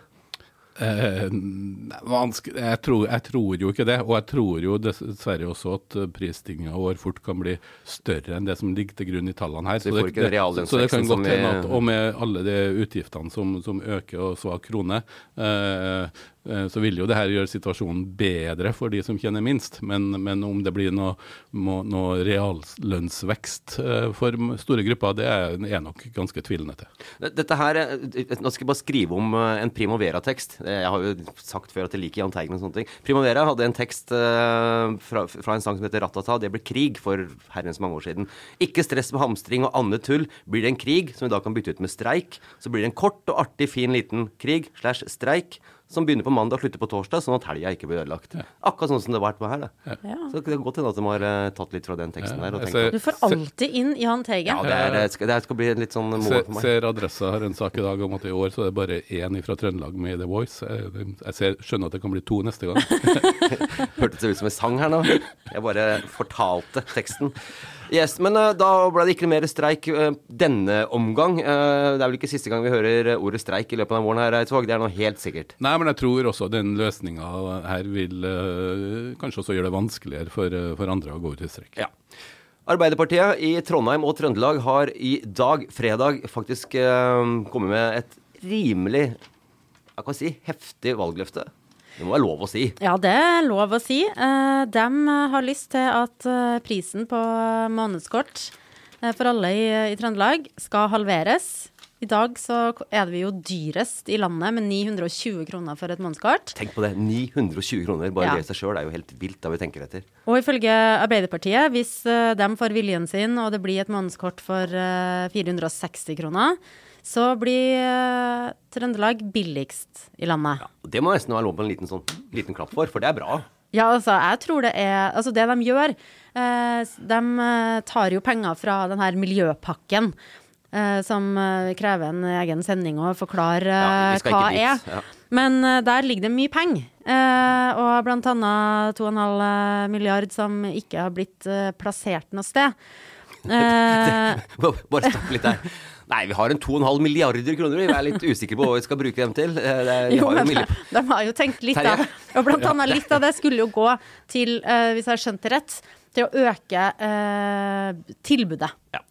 Eh, 0.78 1.24
jeg, 1.26 2.80
tror, 2.86 3.08
jeg, 3.08 3.22
tror, 3.26 3.56
jo 3.58 3.72
ikke 3.74 3.86
det. 3.88 3.98
Og 4.06 4.14
jeg 4.18 4.26
tror 4.30 4.66
jo 4.66 4.78
dessverre 4.82 5.50
også 5.50 5.74
at 5.80 5.98
prisstigninga 6.14 6.76
vår 6.78 7.00
fort 7.02 7.22
kan 7.26 7.40
bli 7.42 7.56
større 7.88 8.38
enn 8.38 8.48
det 8.48 8.58
som 8.60 8.76
ligger 8.78 9.00
til 9.00 9.10
grunn 9.12 9.32
i 9.32 9.36
tallene 9.38 9.74
her. 9.74 9.82
Så, 9.82 9.90
så, 9.90 10.06
det, 10.06 10.68
så 10.70 10.82
det, 10.84 10.90
kan 10.94 11.10
godt 11.10 11.30
hende 11.32 11.54
at 11.56 11.70
Og 11.70 11.84
med 11.90 12.22
alle 12.22 12.46
de 12.46 12.58
utgiftene 12.86 13.34
som, 13.34 13.58
som 13.66 13.82
øker 13.82 14.24
og 14.30 14.42
svak 14.42 14.68
krone, 14.70 15.02
eh, 15.38 15.88
eh, 15.88 16.28
så 16.72 16.82
vil 16.84 16.98
jo 17.02 17.08
det 17.10 17.18
her 17.18 17.32
gjøre 17.32 17.50
situasjonen 17.52 18.04
bedre 18.18 18.72
for 18.76 18.94
de 18.94 19.02
som 19.06 19.18
tjener 19.20 19.44
minst. 19.44 19.80
Men, 19.86 20.10
men 20.24 20.44
om 20.48 20.62
det 20.64 20.74
blir 20.76 20.94
noe, 20.96 21.16
noe 21.52 22.22
reallønnsvekst 22.28 23.78
eh, 23.84 24.08
for 24.18 24.38
store 24.62 24.86
grupper, 24.88 25.18
det 25.20 25.28
er 25.28 25.58
jeg 25.70 25.84
nok 25.84 26.06
ganske 26.16 26.44
tvilende 26.46 26.78
til. 26.80 27.06
Dette 27.28 27.58
her, 27.60 27.82
eh, 27.84 28.36
Nå 28.38 28.52
skal 28.54 28.64
jeg 28.66 28.70
bare 28.72 28.82
skrive 28.82 29.18
om 29.18 29.36
eh, 29.38 29.62
en 29.64 29.74
Primavera-tekst. 29.74 30.60
Eh, 30.64 30.82
Jeg 30.84 30.92
har 30.94 31.06
jo 31.06 31.14
sagt 31.42 31.74
før 31.76 31.88
at 31.88 31.96
jeg 31.96 32.04
liker 32.04 32.24
Jahn 32.24 32.34
Teigen 32.34 32.58
og 32.58 32.64
sånne 32.64 32.82
ting. 32.82 32.92
Primo 33.08 33.24
Vera 33.26 33.46
hadde 33.48 33.68
en 33.68 33.76
tekst 33.78 34.14
eh, 34.16 34.98
fra, 35.10 35.26
fra 35.28 35.58
en 35.58 35.64
sang 35.66 35.80
som 35.80 35.88
heter 35.88 36.04
'Ratata'. 36.06 36.40
Det 36.42 36.52
ble 36.54 36.64
krig 36.64 37.02
for 37.02 37.28
herrens 37.56 37.82
mange 37.84 38.00
år 38.00 38.08
siden. 38.10 38.30
Ikke 38.64 38.86
stress 38.86 39.12
med 39.14 39.24
hamstring 39.24 39.68
og 39.68 39.74
annet 39.78 40.06
tull. 40.08 40.28
Blir 40.50 40.64
det 40.66 40.74
en 40.74 40.82
krig, 40.82 41.16
som 41.16 41.28
vi 41.28 41.34
da 41.34 41.42
kan 41.44 41.56
bytte 41.58 41.76
ut 41.76 41.84
med 41.84 41.92
streik, 41.94 42.40
så 42.60 42.70
blir 42.72 42.84
det 42.86 42.92
en 42.92 43.00
kort 43.04 43.24
og 43.28 43.40
artig, 43.48 43.70
fin 43.70 43.94
liten 43.94 44.30
krig 44.40 44.70
slash 44.80 45.04
streik 45.12 45.60
som 45.88 46.04
begynner 46.08 46.26
på 46.28 46.32
mandag 46.36 46.58
og 46.58 46.64
slutter 46.66 46.82
på 46.82 46.88
torsdag, 46.92 47.22
sånn 47.24 47.38
at 47.38 47.46
helga 47.48 47.72
ikke 47.72 47.88
blir 47.88 48.02
ødelagt. 48.02 48.34
Akkurat 48.68 48.92
sånn 48.92 49.00
som 49.04 49.14
det 49.14 49.22
har 49.22 49.26
vært 49.30 49.40
med 49.40 49.52
her. 49.54 49.62
da. 49.64 49.96
Ja. 50.04 50.18
Så 50.28 50.42
det 50.42 50.44
kan 50.50 50.64
godt 50.66 50.80
hende 50.82 50.90
at 50.92 50.98
de 51.00 51.06
har 51.08 51.24
uh, 51.24 51.50
tatt 51.56 51.76
litt 51.78 51.88
fra 51.88 51.96
den 52.00 52.12
teksten 52.16 52.42
Ja, 52.42 52.50
der. 52.50 52.58
Og 52.58 52.66
tenkt 52.66 52.76
ser- 52.76 52.92
Du 52.92 53.00
får 53.06 53.22
alltid 53.28 53.78
inn 53.82 53.94
Jahn 54.02 54.26
Teigen. 54.28 54.52
ja, 54.52 54.64
det, 54.68 54.74
er, 54.74 54.92
det, 54.98 55.06
skal, 55.16 55.32
det 55.32 55.38
skal 55.46 55.60
bli 55.62 55.70
en 55.72 55.80
litt 55.86 55.96
sånn 55.96 56.10
mål 56.12 56.26
for 56.28 56.52
meg. 56.58 56.62
ser 56.66 56.90
Adressa 56.90 57.32
har 57.38 57.48
en 57.48 57.56
sak 57.56 57.78
i 57.80 57.86
dag 57.88 58.04
om 58.04 58.18
at 58.20 58.28
i 58.28 58.36
år 58.36 58.52
så 58.52 58.66
er 58.66 58.72
det 58.72 58.76
bare 58.82 59.00
én 59.08 59.40
fra 59.48 59.56
Trøndelag 59.56 59.96
med 59.96 60.18
i 60.18 60.20
The 60.24 60.28
Voice. 60.28 60.60
Jeg, 60.68 61.08
jeg 61.24 61.40
ser, 61.40 61.56
skjønner 61.64 61.88
at 61.88 61.96
det 61.96 62.04
kan 62.04 62.12
bli 62.18 62.24
to 62.28 62.42
neste 62.44 62.68
gang. 62.68 62.84
Hørtes 64.02 64.20
det 64.20 64.34
ut 64.36 64.42
som 64.44 64.52
en 64.52 64.58
sang 64.60 64.78
her 64.84 64.92
nå? 64.92 65.02
Jeg 65.08 65.64
bare 65.64 65.88
fortalte 66.12 66.84
teksten. 66.92 67.32
Yes, 67.94 68.18
Men 68.20 68.36
uh, 68.36 68.52
da 68.58 68.70
ble 68.92 69.06
det 69.08 69.16
ikke 69.16 69.30
mer 69.32 69.46
streik 69.48 69.88
uh, 69.94 70.10
denne 70.28 70.82
omgang. 70.94 71.38
Uh, 71.40 71.96
det 71.96 72.02
er 72.02 72.10
vel 72.10 72.18
ikke 72.20 72.30
siste 72.30 72.52
gang 72.52 72.66
vi 72.66 72.74
hører 72.74 73.14
ordet 73.16 73.40
streik 73.44 73.72
i 73.72 73.80
løpet 73.80 73.96
av 73.96 74.04
våren 74.04 74.20
her, 74.26 74.36
Eidsvåg. 74.42 74.68
Det 74.68 74.76
er 74.76 74.82
noe 74.82 74.92
helt 74.92 75.22
sikkert. 75.24 75.56
Nei, 75.64 75.76
men 75.80 75.92
jeg 75.94 76.00
tror 76.02 76.32
også 76.34 76.50
den 76.52 76.76
løsninga 76.80 77.30
her 77.68 77.88
vil 77.92 78.28
kanskje 79.22 79.44
også 79.44 79.56
gjøre 79.56 79.70
det 79.70 79.78
vanskeligere 79.78 80.34
for, 80.34 80.58
for 80.80 80.92
andre 80.92 81.16
å 81.16 81.22
gå 81.24 81.32
ut 81.36 81.46
i 81.46 81.52
streik. 81.52 81.80
Ja. 81.80 81.88
Arbeiderpartiet 82.68 83.40
i 83.48 83.54
Trondheim 83.64 84.04
og 84.04 84.18
Trøndelag 84.18 84.60
har 84.66 84.92
i 84.92 85.18
dag, 85.24 85.64
fredag, 85.72 86.26
faktisk 86.28 86.76
kommet 86.76 87.72
med 87.72 88.02
et 88.02 88.20
rimelig 88.44 89.06
jeg 89.98 90.06
kan 90.06 90.14
si, 90.14 90.30
heftig 90.46 90.94
valgløfte. 91.00 91.48
Det 91.98 92.06
må 92.06 92.14
være 92.14 92.24
lov 92.26 92.44
å 92.46 92.50
si. 92.50 92.68
Ja, 92.84 92.94
det 93.02 93.10
er 93.10 93.48
lov 93.48 93.74
å 93.74 93.80
si. 93.82 94.04
Eh, 94.06 94.64
de 94.70 94.86
har 95.34 95.46
lyst 95.46 95.72
til 95.74 95.88
at 95.90 96.28
eh, 96.30 96.60
prisen 96.66 97.08
på 97.10 97.22
månedskort 97.74 98.44
eh, 99.02 99.14
for 99.18 99.32
alle 99.32 99.50
i, 99.56 99.66
i 99.94 99.98
Trøndelag 99.98 100.46
skal 100.62 100.92
halveres. 100.94 101.72
I 101.98 102.06
dag 102.06 102.36
så 102.38 102.76
er 102.94 103.10
vi 103.10 103.24
jo 103.24 103.32
dyrest 103.34 104.12
i 104.14 104.20
landet 104.22 104.54
med 104.54 104.68
920 104.70 105.48
kroner 105.50 105.74
for 105.80 105.90
et 105.90 105.98
månedskort. 106.04 106.54
Tenk 106.60 106.76
på 106.76 106.84
det. 106.86 106.92
920 106.94 107.88
kroner. 107.88 108.12
Bare 108.14 108.28
Ja. 108.30 108.36
det 108.38 108.46
i 108.46 108.50
seg 108.52 108.60
sjøl 108.60 108.78
er 108.78 108.86
jo 108.86 108.94
helt 108.94 109.14
vilt 109.18 109.40
da 109.42 109.50
vi 109.50 109.58
tenker 109.64 109.88
etter. 109.88 110.06
Og 110.30 110.38
ifølge 110.38 110.70
Arbeiderpartiet, 111.02 111.72
hvis 111.74 111.96
de 112.38 112.50
får 112.62 112.76
viljen 112.78 113.10
sin 113.10 113.34
og 113.42 113.50
det 113.56 113.64
blir 113.66 113.82
et 113.82 113.90
månedskort 113.90 114.46
for 114.46 114.70
eh, 114.70 115.26
460 115.34 116.20
kroner, 116.22 116.62
så 117.08 117.30
blir 117.40 117.78
uh, 117.80 118.50
Trøndelag 118.76 119.22
billigst 119.32 120.10
i 120.20 120.28
landet. 120.28 120.66
Og 120.84 120.90
Det 120.92 121.00
må 121.04 121.14
nesten 121.16 121.32
være 121.36 121.48
lov 121.48 121.56
på 121.56 121.64
en 121.64 121.70
liten, 121.72 121.88
sånn, 121.88 122.04
liten 122.36 122.58
klapp 122.58 122.74
for, 122.76 122.90
for 122.92 123.00
det 123.04 123.10
er 123.14 123.16
bra. 123.22 123.38
Ja, 123.76 123.90
altså, 123.92 124.14
jeg 124.16 124.40
tror 124.46 124.64
det 124.64 124.70
er 124.80 125.10
Altså, 125.12 125.32
det 125.36 125.44
de 125.50 125.56
gjør 125.68 125.92
eh, 125.92 126.92
De 127.12 127.18
eh, 127.44 127.80
tar 127.84 128.14
jo 128.16 128.22
penger 128.24 128.56
fra 128.56 128.78
den 128.88 129.02
her 129.04 129.18
miljøpakken. 129.20 130.14
eh, 130.72 131.02
som 131.04 131.28
eh, 131.38 131.74
krever 131.76 132.14
en 132.14 132.24
egen 132.44 132.64
sending 132.64 132.96
å 133.04 133.12
forklare 133.20 133.68
Ja, 133.68 134.14
eh, 134.14 134.20
skal 134.24 134.38
hva 134.38 134.54
er. 134.56 134.80
ja. 134.88 135.02
Men 135.36 135.60
der 135.84 136.08
ligger 136.08 136.30
det 136.30 136.32
mye 136.32 136.48
penger. 136.48 136.86
Og 137.76 138.06
blant 138.08 138.30
annet 138.32 138.96
2,5 138.96 139.92
milliard 139.92 140.32
som 140.32 140.62
ikke 140.64 141.02
har 141.04 141.12
blitt 141.12 141.44
plassert 141.76 142.32
noe 142.32 142.48
sted. 142.48 142.72
Bare 143.52 145.12
stopp 145.12 145.32
litt 145.36 145.44
der. 145.44 145.60
Nei, 146.08 146.22
vi 146.30 146.36
har 146.38 146.54
en 146.54 146.60
2,5 146.64 147.02
milliarder 147.04 147.58
kroner. 147.60 147.82
Vi 147.82 147.88
er 147.92 148.06
litt 148.06 148.24
usikre 148.24 148.56
på 148.56 148.68
hva 148.70 148.78
vi 148.78 148.86
skal 148.86 149.00
bruke 149.00 149.20
dem 149.20 149.34
til. 149.36 149.58
Eh, 149.60 149.82
er, 149.84 150.14
Jo, 150.16 150.30
har 150.30 150.40
jo 150.40 150.46
men 150.48 150.64
de 150.96 151.04
har 151.10 151.26
jo 151.28 151.36
tenkt 151.36 151.66
litt, 151.68 151.82
da. 151.84 152.08
Og 152.40 152.48
blant 152.48 152.64
annet 152.72 152.94
litt 152.94 153.12
av 153.12 153.26
det 153.26 153.34
skulle 153.36 153.60
jo 153.60 153.68
gå 153.74 153.90
til, 154.32 154.58
eh, 154.64 154.94
hvis 154.96 155.10
jeg 155.10 155.14
har 155.14 155.24
skjønt 155.26 155.44
det 155.44 155.54
rett, 155.58 155.78
til 156.16 156.26
å 156.26 156.48
øke 156.48 156.86
eh, 157.10 158.16
tilbudet. 158.26 158.72
Ja. 158.96 159.04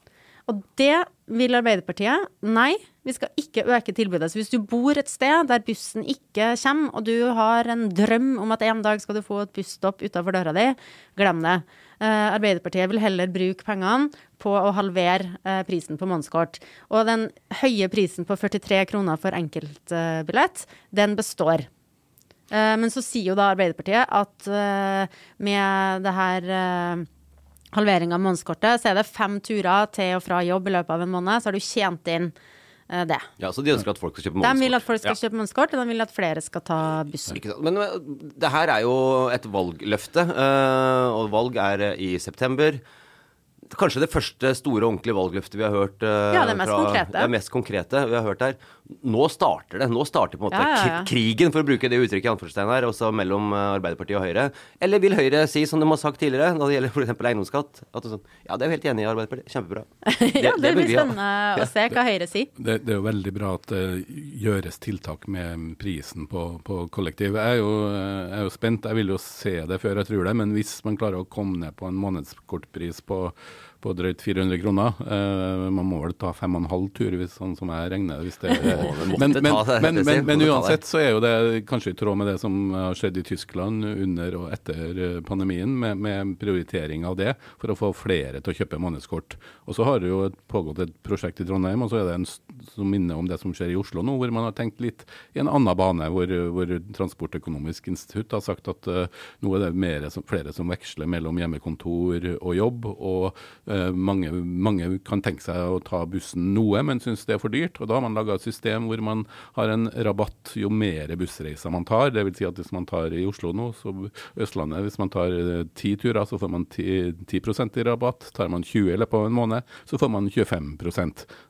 Og 0.46 0.62
det 0.78 0.94
vil 1.36 1.58
Arbeiderpartiet. 1.58 2.28
Nei, 2.46 2.72
vi 3.04 3.14
skal 3.14 3.32
ikke 3.40 3.66
øke 3.66 3.92
tilbudet. 3.94 4.30
Så 4.30 4.38
hvis 4.38 4.52
du 4.52 4.60
bor 4.62 4.96
et 4.96 5.10
sted 5.10 5.50
der 5.50 5.64
bussen 5.66 6.06
ikke 6.06 6.52
kommer, 6.62 6.92
og 6.94 7.06
du 7.08 7.16
har 7.34 7.66
en 7.72 7.88
drøm 7.90 8.36
om 8.44 8.54
at 8.54 8.62
en 8.66 8.84
dag 8.84 9.02
skal 9.02 9.18
du 9.18 9.26
få 9.26 9.42
et 9.44 9.52
busstopp 9.58 10.06
utafor 10.06 10.38
døra 10.38 10.54
di, 10.56 10.68
glem 11.18 11.42
det. 11.44 11.58
Eh, 11.96 12.28
Arbeiderpartiet 12.36 12.90
vil 12.90 13.00
heller 13.00 13.30
bruke 13.32 13.64
pengene 13.64 14.10
på 14.42 14.52
å 14.52 14.72
halvere 14.76 15.38
eh, 15.48 15.62
prisen 15.68 15.96
på 15.96 16.08
månedskort. 16.08 16.58
Og 16.92 17.06
den 17.08 17.28
høye 17.62 17.88
prisen 17.92 18.28
på 18.28 18.36
43 18.36 18.82
kroner 18.90 19.20
for 19.20 19.36
enkeltbillett, 19.36 20.66
den 20.92 21.16
består. 21.16 21.64
Eh, 22.52 22.74
men 22.76 22.92
så 22.92 23.04
sier 23.04 23.32
jo 23.32 23.38
da 23.38 23.50
Arbeiderpartiet 23.54 24.12
at 24.12 24.50
med 25.40 26.04
det 26.04 26.16
her 26.16 26.50
halvering 27.76 28.12
av 28.14 28.20
månedskortet, 28.22 28.80
så 28.80 28.92
er 28.92 29.00
det 29.00 29.08
fem 29.08 29.40
turer 29.44 29.88
til 29.92 30.18
og 30.18 30.24
fra 30.24 30.42
jobb 30.44 30.68
i 30.68 30.76
løpet 30.76 30.94
av 30.94 31.02
en 31.04 31.16
måned, 31.16 31.40
så 31.40 31.50
har 31.50 31.56
du 31.56 31.64
tjent 31.64 32.12
inn 32.12 32.30
det. 32.88 33.18
Ja, 33.42 33.50
Så 33.52 33.64
de 33.66 33.72
ønsker 33.74 33.90
at 33.90 33.98
folk 33.98 34.14
skal 34.14 34.28
kjøpe 34.30 34.42
De 34.44 34.60
vil 34.60 34.78
at 34.78 34.84
folk 34.84 35.02
skal 35.02 35.18
kjøpe 35.18 35.40
månedskort, 35.40 35.72
og 35.74 35.82
de 35.82 35.86
vil 35.90 36.04
at 36.04 36.12
flere 36.14 36.42
skal 36.44 36.62
ta 36.62 36.78
bussen. 37.08 37.38
Ikke? 37.40 37.56
Men 37.62 37.80
eh, 37.82 37.96
det 38.38 38.52
her 38.52 38.72
er 38.76 38.84
jo 38.86 38.94
et 39.34 39.48
valgløfte, 39.50 40.22
eh, 40.22 41.16
og 41.16 41.32
valg 41.34 41.58
er 41.58 41.86
eh, 41.90 41.98
i 41.98 42.10
september. 42.22 42.78
Kanskje 43.74 44.00
det 44.04 44.10
første 44.12 44.52
store 44.54 44.86
ordentlige 44.86 45.16
valgløftet 45.16 45.56
vi 45.58 45.64
har 45.66 45.74
hørt. 45.74 46.02
eh, 46.02 46.34
Ja, 46.36 46.44
det 46.46 46.56
mest 46.56 46.70
konkrete. 46.70 47.12
Det 47.18 47.30
mest 47.30 47.50
konkrete 47.50 48.02
vi 48.10 48.14
har 48.14 48.22
hørt 48.22 48.40
her. 48.44 48.54
Nå 49.02 49.24
starter 49.28 49.80
det. 49.82 49.88
Nå 49.90 50.04
starter 50.06 50.38
på 50.38 50.46
en 50.46 50.50
måte 50.52 50.60
Ja, 50.62 50.76
ja, 50.76 50.86
ja. 50.98 51.04
krigen, 51.04 51.50
for 51.50 51.64
å 51.64 51.66
bruke 51.66 51.88
det 51.90 51.98
uttrykket 51.98 52.28
i 52.28 52.30
anførselstegn 52.30 52.70
her, 52.70 52.86
også 52.86 53.08
mellom 53.12 53.48
eh, 53.52 53.64
Arbeiderpartiet 53.80 54.20
og 54.20 54.22
Høyre. 54.28 54.44
Eller 54.80 55.02
vil 55.02 55.16
Høyre 55.18 55.46
si, 55.50 55.64
som 55.66 55.80
de 55.82 55.88
har 55.90 55.98
sagt 55.98 56.20
tidligere, 56.22 56.52
når 56.54 56.68
det 56.70 56.76
gjelder 56.76 56.92
f.eks. 56.94 57.14
eiendomsskatt, 57.26 57.82
at 57.90 58.02
det 58.02 58.06
er 58.06 58.14
sånn 58.14 58.24
Ja, 58.46 58.54
det 58.56 58.62
er 58.62 58.70
jo 58.70 58.76
helt 58.76 58.86
enig 58.92 59.02
i, 59.02 59.08
Arbeiderpartiet. 59.10 59.50
Kjempebra. 59.56 59.82
ja, 60.46 60.52
det 60.54 60.70
vil 60.76 60.78
blir 60.84 60.92
spennende 60.94 61.30
å 61.64 61.68
se 61.72 61.86
hva 61.96 62.06
Høyre 62.06 62.28
sier. 62.30 62.46
Det, 62.56 62.78
det 62.86 62.94
er 62.94 63.00
jo 63.00 63.06
veldig 63.08 63.34
bra 63.34 63.54
at 63.58 63.66
det 63.74 63.82
gjøres 64.46 64.78
tiltak 64.86 65.26
med 65.26 65.66
prisen 65.82 66.28
på, 66.30 66.46
på 66.62 66.78
kollektiv. 66.94 67.34
Jeg 67.34 67.58
er, 67.58 67.62
jo, 67.64 67.72
jeg 67.90 68.38
er 68.38 68.46
jo 68.46 68.54
spent. 68.54 68.86
Jeg 68.86 69.00
vil 69.00 69.14
jo 69.16 69.18
se 69.18 69.56
det 69.66 69.80
før 69.82 69.98
jeg 70.04 70.10
tror 70.12 70.30
det. 70.30 70.36
Men 70.38 70.54
hvis 70.54 70.76
man 70.86 70.96
klarer 71.00 71.24
å 71.24 71.26
komme 71.28 71.58
ned 71.64 71.74
på 71.78 71.88
en 71.90 71.98
månedskortpris 71.98 73.02
på, 73.08 73.20
på 73.82 73.92
drøyt 73.96 74.22
400 74.24 74.58
kroner 74.62 75.00
eh, 75.04 75.64
Man 75.72 75.88
må 75.88 76.00
vel 76.04 76.14
ta 76.18 76.32
fem 76.36 76.56
og 76.56 76.64
en 76.64 76.70
halv 76.70 76.88
tur, 76.96 77.16
hvis, 77.18 77.36
sånn 77.36 77.54
som 77.58 77.70
jeg 77.72 77.90
regner. 77.92 78.22
Hvis 78.24 78.38
det, 78.42 78.56
men 79.20 79.36
men, 79.42 80.00
men, 80.04 80.24
men, 80.26 80.44
uansett 80.48 80.86
så 80.88 81.00
er 81.02 81.10
jo 81.14 81.22
det 81.24 81.64
kanskje 81.68 81.92
i 81.92 81.98
tråd 81.98 82.18
med 82.20 82.30
det 82.30 82.36
som 82.42 82.56
har 82.74 82.96
skjedd 82.98 83.20
i 83.20 83.24
Tyskland 83.26 83.84
under 83.86 84.38
og 84.40 84.48
etter 84.54 85.02
eh, 85.08 85.18
pandemien, 85.26 85.72
med, 85.80 86.00
med 86.02 86.34
prioritering 86.40 87.06
av 87.08 87.18
det 87.20 87.34
for 87.60 87.72
å 87.72 87.78
få 87.78 87.92
flere 87.96 88.40
til 88.40 88.54
å 88.54 88.58
kjøpe 88.60 88.80
månedskort. 88.82 89.38
Og 89.66 89.78
så 89.78 89.86
har 89.88 90.00
det 90.02 90.12
jo 90.12 90.22
pågått 90.50 90.82
et 90.86 90.94
prosjekt 91.06 91.42
i 91.42 91.48
Trondheim, 91.48 91.84
og 91.84 91.92
så 91.92 92.00
er 92.00 92.10
det 92.10 92.18
en 92.20 92.28
som 92.72 92.90
minner 92.90 93.18
om 93.18 93.28
det 93.28 93.38
som 93.42 93.54
skjer 93.54 93.72
i 93.74 93.78
Oslo 93.78 94.04
nå, 94.04 94.16
hvor 94.20 94.32
man 94.34 94.48
har 94.48 94.56
tenkt 94.56 94.80
litt 94.82 95.04
i 95.36 95.42
en 95.42 95.50
annen 95.50 95.76
bane, 95.76 96.08
hvor, 96.12 96.30
hvor 96.54 96.72
Transportøkonomisk 96.96 97.90
institutt 97.92 98.34
har 98.36 98.44
sagt 98.44 98.68
at 98.70 98.88
uh, 98.90 99.06
nå 99.44 99.54
er 99.56 99.66
det 99.66 99.72
mer 99.76 100.06
flere 100.26 100.52
som 100.56 100.70
veksler 100.72 101.08
mellom 101.10 101.38
hjemmekontor 101.40 102.28
og 102.36 102.52
jobb, 102.56 102.88
og 102.94 103.36
mange, 103.66 104.30
mange 104.30 104.88
kan 105.06 105.22
tenke 105.24 105.42
seg 105.42 105.58
å 105.58 105.80
ta 105.82 106.04
bussen 106.06 106.52
noe, 106.54 106.82
men 106.86 107.00
syns 107.02 107.24
det 107.26 107.36
er 107.36 107.40
for 107.42 107.52
dyrt. 107.52 107.80
Og 107.80 107.88
da 107.90 107.96
har 107.98 108.04
man 108.04 108.14
laga 108.14 108.36
et 108.36 108.44
system 108.44 108.86
hvor 108.86 109.02
man 109.02 109.24
har 109.56 109.72
en 109.72 109.88
rabatt 110.06 110.52
jo 110.54 110.70
mer 110.70 111.10
bussreiser 111.18 111.72
man 111.74 111.86
tar. 111.88 112.12
Vil 112.14 112.34
si 112.36 112.46
at 112.46 112.58
hvis 112.58 112.72
man 112.74 112.86
tar 112.88 113.14
i 113.14 113.24
Oslo 113.26 113.52
nå, 113.56 113.70
så 113.76 113.92
Østlandet, 114.38 114.84
hvis 114.86 114.98
man 115.00 115.10
tar 115.12 115.34
eh, 115.34 115.64
ti 115.78 115.94
turer, 116.00 116.24
så 116.28 116.38
får 116.38 116.52
man 116.52 116.66
10, 116.70 117.26
10 117.26 117.80
i 117.80 117.86
rabatt. 117.86 118.30
Tar 118.36 118.50
man 118.52 118.64
20 118.66 118.94
i 118.94 119.00
løpet 119.00 119.18
av 119.18 119.26
en 119.26 119.36
måned, 119.36 119.76
så 119.84 119.98
får 119.98 120.12
man 120.12 120.30
25 120.30 120.76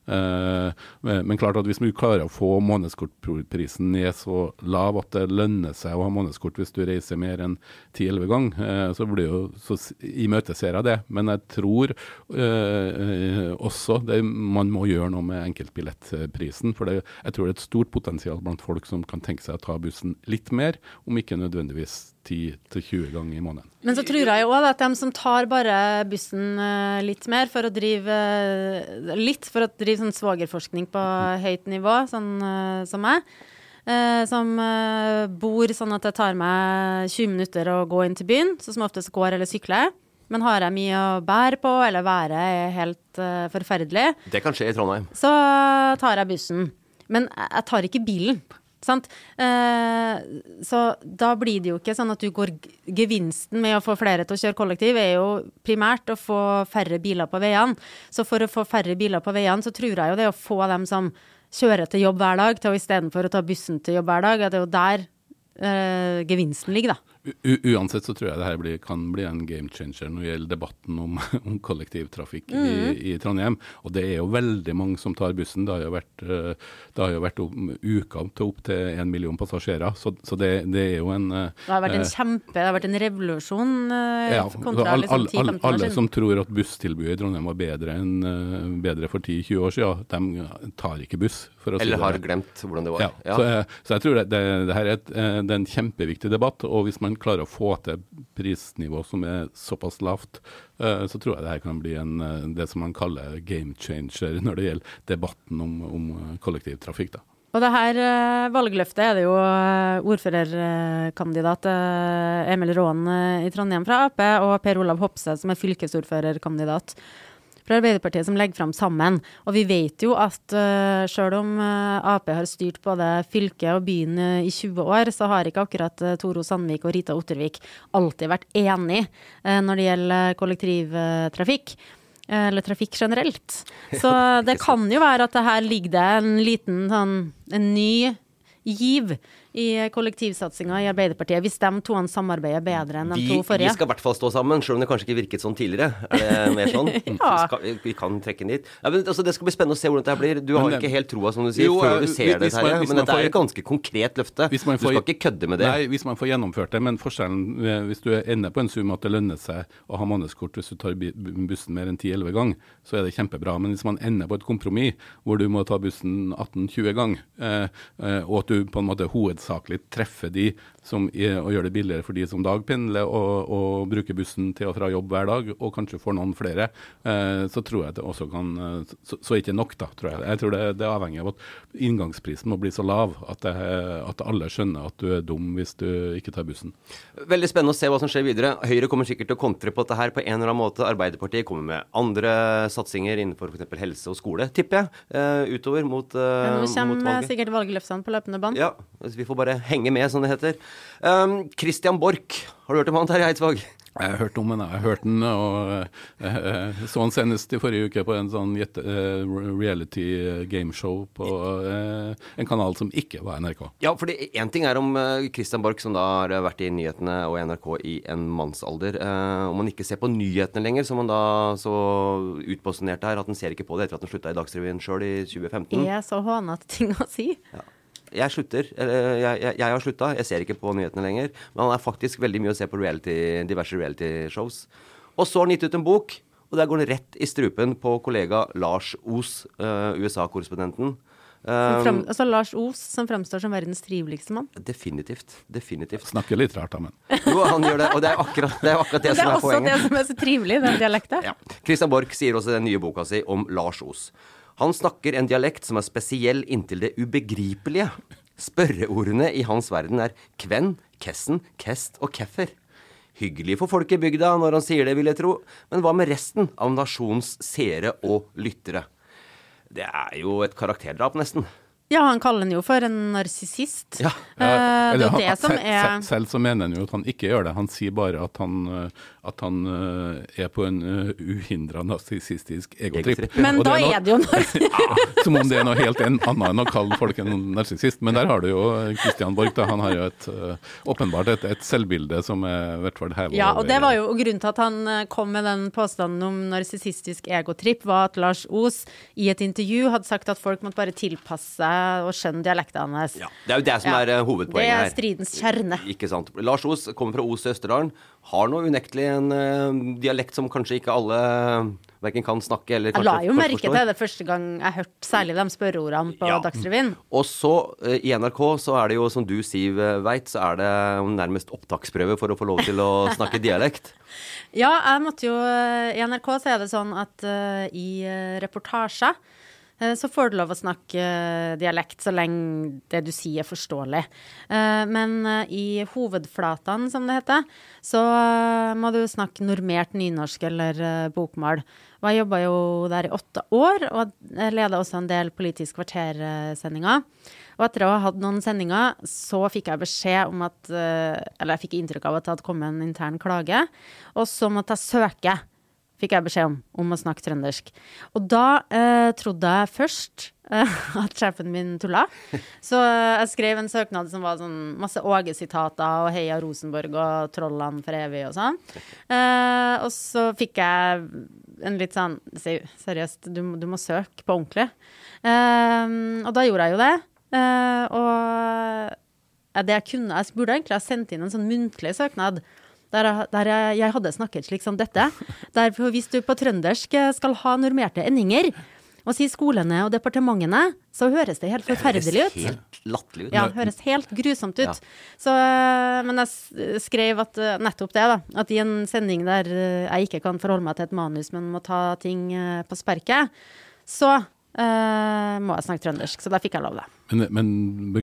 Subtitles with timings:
[0.07, 5.27] eh, Men klart at hvis du klarer å få månedskortprisen ned så lav at det
[5.33, 7.59] lønner seg å ha månedskort hvis du reiser mer enn
[7.97, 10.99] 10-11 ganger, eh, så blir jo så imøteser jeg det.
[11.09, 11.95] Men jeg tror
[12.35, 16.75] eh, også det, man må gjøre noe med enkeltbillettprisen.
[16.77, 19.59] For det, jeg tror det er et stort potensial blant folk som kan tenke seg
[19.59, 23.71] å ta bussen litt mer, om ikke nødvendigvis 10-20 ganger i måneden.
[23.87, 25.77] Men så tror jeg jo òg at de som tar bare
[26.11, 31.03] bussen eh, litt mer for å drive eh, Litt for å drive sånn svogerforskning på
[31.43, 33.27] høyt nivå, sånn eh, som meg,
[33.87, 38.29] eh, som eh, bor sånn at det tar meg 20 minutter å gå inn til
[38.29, 39.95] byen, så som oftest går eller sykler.
[40.33, 44.57] Men har jeg mye å bære på, eller været er helt uh, forferdelig, Det kan
[44.57, 45.07] skje i Trondheim.
[45.15, 45.31] så
[46.03, 46.71] tar jeg bussen.
[47.13, 48.41] Men jeg tar ikke bilen.
[48.87, 49.09] Sant?
[49.41, 50.17] Eh,
[50.63, 52.53] så da blir det jo ikke sånn at du går
[52.87, 55.27] Gevinsten med å få flere til å kjøre kollektiv er jo
[55.67, 56.41] primært å få
[56.71, 57.75] færre biler på veiene.
[58.15, 60.61] Så for å få færre biler på veiene, så tror jeg jo det å få
[60.71, 61.11] dem som
[61.57, 64.47] kjører til jobb hver dag, til å istedenfor å ta bussen til jobb hver dag,
[64.47, 65.07] at det er jo der
[65.67, 67.16] eh, gevinsten ligger, da.
[67.45, 70.51] Uansett så tror jeg det her blir, kan bli en game changer når det gjelder
[70.53, 71.19] debatten om,
[71.49, 72.67] om kollektivtrafikk i,
[73.13, 73.59] i Trondheim.
[73.83, 75.67] Og det er jo veldig mange som tar bussen.
[75.67, 79.11] Det har jo vært, eh, det har jo vært om, uker til opp til en
[79.11, 79.97] million passasjerer.
[79.99, 82.67] Så, så det, det er jo en eh, Det har vært en eh, kjempe, det
[82.69, 85.97] har vært en revolusjon ja, kontra all, liksom all, all, 10-15 år alle siden.
[85.99, 90.73] som tror at busstilbudet i Trondheim var bedre, enn, bedre for 10-20 år siden, de
[90.79, 91.47] tar ikke buss.
[91.63, 92.05] For å Eller det.
[92.05, 93.03] har glemt hvordan det var.
[93.03, 95.67] Ja, Så, jeg, så jeg tror det, det, det her er, et, det er en
[95.67, 98.03] kjempeviktig debatt, og hvis man klarer å få til
[98.39, 100.41] prisnivå som er såpass lavt,
[100.81, 103.75] eh, så tror jeg det her kan bli en, eh, det som man kaller game
[103.79, 107.17] changer når det gjelder debatten om, om eh, kollektivtrafikk.
[107.19, 107.25] Da.
[107.57, 107.99] Og det her
[108.53, 109.33] valgløftet er det jo
[110.13, 111.69] ordførerkandidat
[112.53, 113.07] Emil Raan
[113.47, 116.93] i Trondheim fra Ap og Per Olav Hopse som er fylkesordførerkandidat
[117.67, 119.19] fra Arbeiderpartiet som legger fram sammen.
[119.47, 123.85] Og vi vet jo at uh, sjøl om eh, Ap har styrt både fylket og
[123.87, 127.59] byen eh, i 20 år, så har ikke akkurat Toro Sandvik og Rita Ottervik
[127.97, 131.75] alltid vært enig eh, når det gjelder kollektivtrafikk.
[132.29, 133.61] eh, Eller trafikk generelt.
[134.03, 134.13] Så
[134.47, 137.17] det kan jo være at det her ligger det en liten sånn
[137.53, 138.15] en ny
[138.67, 139.17] giv
[139.57, 143.87] i kollektivsatsinga i Arbeiderpartiet, hvis de to samarbeider bedre enn de Vi, to vi skal
[143.87, 145.95] i hvert fall stå sammen, selv om det kanskje ikke virket sånn tidligere.
[146.13, 146.91] Er det mer sånn?
[147.17, 147.47] Ja.
[147.49, 148.67] skal, vi- kan trekke den dit.
[148.83, 150.41] Ja, men, altså, det skal bli spennende å se hvordan dette blir.
[150.45, 152.57] Du har Men ikke helt troa, som du sier, Jo, før du ser det, hvis
[152.59, 152.75] Terje.
[152.83, 154.49] Men man dette er et ganske konkret løfte.
[154.53, 155.71] Hvis man Du skal ikke kødde med det.
[155.71, 158.93] Nei, hvis man får gjennomført det, men forskjellen eh, hvis du ender på en sum
[158.93, 162.69] at det lønner seg å ha månedskort hvis du tar bussen mer enn 10-11 ganger,
[162.85, 163.57] så er det kjempebra.
[163.63, 167.69] Men hvis man ender på et kompromiss hvor du må ta bussen 18-20 ganger, eh,
[168.05, 169.09] eh, og at du på en måte
[169.47, 170.51] hovedsakelig treffe de
[170.87, 174.71] som er, og gjør det billigere for de som dagpendler og, og bruker bussen til
[174.71, 176.69] og fra jobb hver dag, og kanskje får noen flere,
[177.03, 180.23] eh, så tror jeg det også kan eh, Så, så ikke nok, da, tror jeg.
[180.31, 181.43] Jeg tror det, det er avhengig av at
[181.75, 183.55] inngangsprisen må bli så lav at, det,
[184.07, 186.75] at alle skjønner at du er dum hvis du ikke tar bussen.
[187.27, 188.55] Veldig spennende å se hva som skjer videre.
[188.67, 190.87] Høyre kommer sikkert til å kontre på dette her på en eller annen måte.
[190.87, 192.33] Arbeiderpartiet kommer med andre
[192.73, 193.79] satsinger innenfor f.eks.
[193.83, 198.15] helse og skole, tipper jeg, eh, utover mot, uh, Ja, Nå kommer sikkert valgløftene på
[198.15, 198.61] løpende bånd.
[198.61, 200.61] Ja, så vi får bare henge med, som det heter.
[201.01, 203.67] Um, Christian Borch, har du hørt om han, Terje Eidsvåg?
[203.97, 205.71] Jeg har hørt om den, jeg har hørt den, og
[206.21, 209.23] eh, eh, så han senest i forrige uke på en sånn eh,
[209.57, 210.05] reality
[210.51, 211.29] gameshow på
[211.65, 213.63] en kanal som ikke var NRK.
[213.85, 214.93] Ja, for én ting er om
[215.33, 218.99] Christian Borch, som da har vært i nyhetene og NRK i en mannsalder.
[219.49, 221.23] Om man ikke ser på nyhetene lenger, som han da
[221.61, 221.73] så
[222.45, 225.07] utposisjonerte her, at han ser ikke på det etter at han slutta i Dagsrevyen sjøl
[225.07, 225.87] i 2015.
[225.87, 227.33] Er så hånete ting å si.
[228.15, 228.69] Jeg slutter.
[228.77, 230.13] Jeg, jeg, jeg har slutta.
[230.19, 231.33] Jeg ser ikke på nyhetene lenger.
[231.55, 233.17] Men han er faktisk veldig mye å se på reality,
[233.49, 234.63] diverse reality-shows.
[235.17, 236.19] Og så har han gitt ut en bok,
[236.51, 240.95] og der går han rett i strupen på kollega Lars Os, uh, USA-korrespondenten.
[241.47, 244.49] Um, frem, altså Lars Os, som fremstår som verdens triveligste mann.
[244.59, 245.37] definitivt.
[245.47, 246.09] Definitivt.
[246.11, 246.95] Snakker litt rart, da, men.
[247.23, 247.91] Jo, han gjør det.
[247.95, 249.77] Og det er akkurat det, er akkurat det, det det som er er også det
[249.85, 251.29] som er så trivelig, den dialekten.
[251.29, 251.37] Ja.
[251.63, 254.09] Christian Borch sier også i den nye boka si om Lars Os.
[254.57, 257.91] Han snakker en dialekt som er spesiell inntil det ubegripelige.
[258.41, 262.55] Spørreordene i hans verden er kven, kessen, kest og keffer.
[263.21, 265.35] Hyggelig for folk i bygda når han sier det, vil jeg tro,
[265.73, 268.87] men hva med resten av nasjonens seere og lyttere?
[269.73, 271.45] Det er jo et karakterdrap, nesten.
[271.89, 274.01] Ja, han kaller den jo for en narsissist.
[274.03, 274.11] Ja.
[274.41, 274.47] ja.
[274.99, 277.47] det er det som er selv, selv så mener han jo at han ikke gjør
[277.47, 277.53] det.
[277.55, 282.75] Han sier bare at han, eh, at han eh, er på en uh, uhindra narsissistisk
[282.83, 283.39] egotripp.
[283.39, 284.67] Men da noe- er det jo narsissist.
[284.67, 288.03] Ja, som om det er noe helt annet enn å kalle folk en narsissist.
[288.03, 288.65] Men der har du jo
[289.05, 289.55] Christian Borch.
[289.55, 289.69] Da.
[289.71, 293.39] Han har jo et, eh, åpenbart et, et selvbilde som er i hvert fall hevet
[293.39, 296.43] Ja, og det var jo grunnen til at han eh, kom med den påstanden om
[296.51, 298.83] narsissistisk egotripp, var at Lars Os
[299.15, 301.76] i et intervju hadde sagt at folk måtte bare tilpasse seg
[302.07, 303.17] og skjønne dialekten hans.
[303.21, 304.85] Ja, det er jo det som er eh, hovedpoenget her.
[304.85, 305.79] Det er stridens kjerne.
[305.93, 306.31] Ikke sant.
[306.39, 307.91] Lars Os kommer fra Os i Østerdalen.
[308.27, 311.19] Har nå unektelig en uh, dialekt som kanskje ikke alle
[312.03, 313.77] verken kan snakke eller kanskje Jeg la jo merke forstår.
[313.77, 316.41] til det første gang jeg hørte særlig de spørreordene på Ja.
[316.43, 316.91] Dagsrevyen.
[317.15, 317.53] Og så,
[317.87, 320.73] uh, i NRK, så er det jo, som du Siv eh, veit, så er det
[321.15, 323.95] nærmest opptaksprøve for å få lov til å snakke dialekt.
[324.57, 328.03] Ja, jeg måtte jo I NRK så er det sånn at uh, i
[328.43, 329.33] reportasjer Eh,
[329.77, 334.05] så får du lov å snakke eh, dialekt så lenge det du sier er forståelig.
[334.49, 335.19] Eh, men
[335.53, 337.45] i hovedflatene, som det heter,
[337.85, 338.01] så
[338.79, 340.81] må du snakke normert nynorsk eller
[341.15, 341.61] bokmål.
[342.01, 342.55] Og jeg jobba jo
[342.93, 344.15] der i åtte år, og
[344.55, 347.05] leda også en del Politisk kvarter-sendinger.
[347.57, 351.65] Og etter å ha hatt noen sendinger, så fikk jeg beskjed om at Eller jeg
[351.65, 353.65] fikk inntrykk av at det hadde kommet en intern klage,
[354.15, 355.37] og så måtte jeg søke
[356.01, 357.71] fikk jeg beskjed om, om å snakke trøndersk.
[358.17, 362.05] Og da eh, trodde jeg først eh, at sjefen min tulla.
[362.65, 367.33] Så eh, jeg skrev en søknad som var sånn masse Åge-sitater og Heia Rosenborg og
[367.37, 368.61] Trollene for evig og sånn.
[369.09, 371.11] Eh, og så fikk jeg
[371.67, 374.69] en litt sånn Seriøst, du, du må søke på ordentlig.
[375.25, 376.95] Eh, og da gjorde jeg jo det.
[377.37, 382.43] Eh, og det jeg kunne Jeg burde egentlig ha sendt inn en sånn muntlig søknad
[382.95, 385.11] der, der jeg, jeg, hadde snakket slik som dette.
[385.57, 388.53] Derfor hvis du på trøndersk skal ha normerte endinger,
[389.07, 392.35] og si skolene og departementene, så høres det helt forferdelig ut.
[392.35, 393.35] Det høres helt latterlig ut.
[393.37, 394.67] Ja, det høres helt grusomt ut.
[394.67, 394.75] Ja.
[395.23, 395.35] Så,
[396.09, 398.17] men jeg skrev at nettopp det, da.
[398.43, 401.63] At i en sending der jeg ikke kan forholde meg til et manus, men må
[401.63, 403.31] ta ting eh, på sperket,
[403.87, 406.27] så uh, må jeg snakke trøndersk.
[406.27, 406.89] Så da fikk jeg lov, da.
[407.15, 408.03] Men, men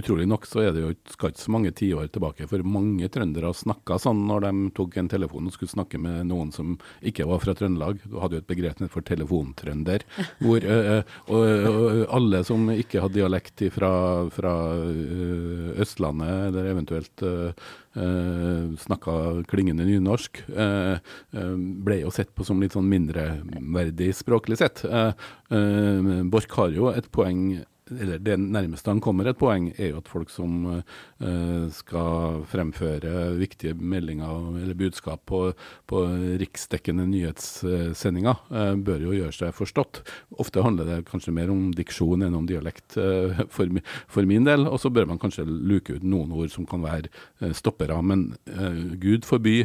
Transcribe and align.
Utrolig 0.00 0.26
nok 0.28 0.46
så 0.48 0.64
er 0.64 0.74
det 0.74 0.84
jo 0.84 0.92
skal 1.12 1.32
ikke 1.32 1.42
så 1.42 1.54
mange 1.54 1.72
tiår 1.76 2.10
tilbake 2.14 2.48
for 2.50 2.64
mange 2.66 3.08
trøndere 3.12 3.52
snakka 3.56 3.98
sånn 4.02 4.22
når 4.28 4.46
de 4.46 4.52
tok 4.76 4.96
en 5.00 5.10
telefon 5.10 5.48
og 5.48 5.54
skulle 5.54 5.72
snakke 5.72 6.00
med 6.02 6.28
noen 6.30 6.52
som 6.54 6.76
ikke 7.06 7.26
var 7.28 7.42
fra 7.42 7.54
Trøndelag. 7.58 8.02
Du 8.06 8.18
hadde 8.22 8.38
jo 8.38 8.44
et 8.44 8.50
begrep 8.50 8.82
for 8.92 9.04
telefontrønder. 9.06 10.06
hvor 10.44 10.64
øh, 10.64 11.02
og, 11.28 11.44
og, 11.70 12.00
alle 12.16 12.42
som 12.46 12.70
ikke 12.72 13.02
hadde 13.02 13.18
dialekt 13.20 13.64
fra, 13.74 13.92
fra 14.32 14.54
øh, 14.78 15.70
Østlandet 15.82 16.50
eller 16.50 16.72
eventuelt 16.74 17.26
øh, 17.26 17.52
Uh, 17.90 18.76
snakka 18.78 19.42
klingende 19.50 19.82
nynorsk, 19.82 20.44
uh, 20.54 20.94
uh, 21.34 21.56
ble 21.82 21.96
jo 22.04 22.12
sett 22.14 22.28
på 22.38 22.44
som 22.46 22.60
litt 22.62 22.76
sånn 22.76 22.86
mindreverdig 22.86 24.12
språklig 24.14 24.60
sett. 24.60 24.84
Borch 26.30 26.54
har 26.54 26.76
jo 26.76 26.92
et 26.94 27.08
poeng 27.10 27.64
eller 27.98 28.20
det 28.22 28.36
nærmeste 28.40 28.90
han 28.90 29.00
kommer 29.02 29.28
et 29.28 29.38
poeng, 29.40 29.70
er 29.76 29.92
jo 29.92 30.00
at 30.00 30.10
folk 30.10 30.30
som 30.32 30.66
uh, 30.68 31.66
skal 31.74 32.42
fremføre 32.50 33.34
viktige 33.38 33.74
meldinger 33.74 34.60
eller 34.60 34.78
budskap 34.78 35.24
på, 35.30 35.42
på 35.90 36.02
riksdekkende 36.40 37.06
nyhetssendinger, 37.10 38.42
uh, 38.52 38.74
bør 38.78 39.06
jo 39.08 39.16
gjøre 39.16 39.36
seg 39.36 39.56
forstått. 39.56 40.02
Ofte 40.42 40.64
handler 40.64 40.88
det 40.88 41.00
kanskje 41.10 41.34
mer 41.34 41.52
om 41.52 41.70
diksjon 41.76 42.26
enn 42.26 42.38
om 42.38 42.48
dialekt 42.48 42.98
uh, 43.00 43.42
for, 43.54 43.80
for, 44.06 44.28
min 44.30 44.46
del. 44.46 44.68
Og 44.70 44.78
så 44.82 44.92
bør 44.92 45.08
man 45.10 45.20
kanskje 45.20 45.46
luke 45.48 45.96
ut 45.96 46.06
noen 46.06 46.32
ord 46.36 46.52
som 46.52 46.68
kan 46.68 46.84
være 46.84 47.50
stoppere. 47.56 47.96
Men 48.04 48.28
gud 49.00 49.24
forby 49.26 49.64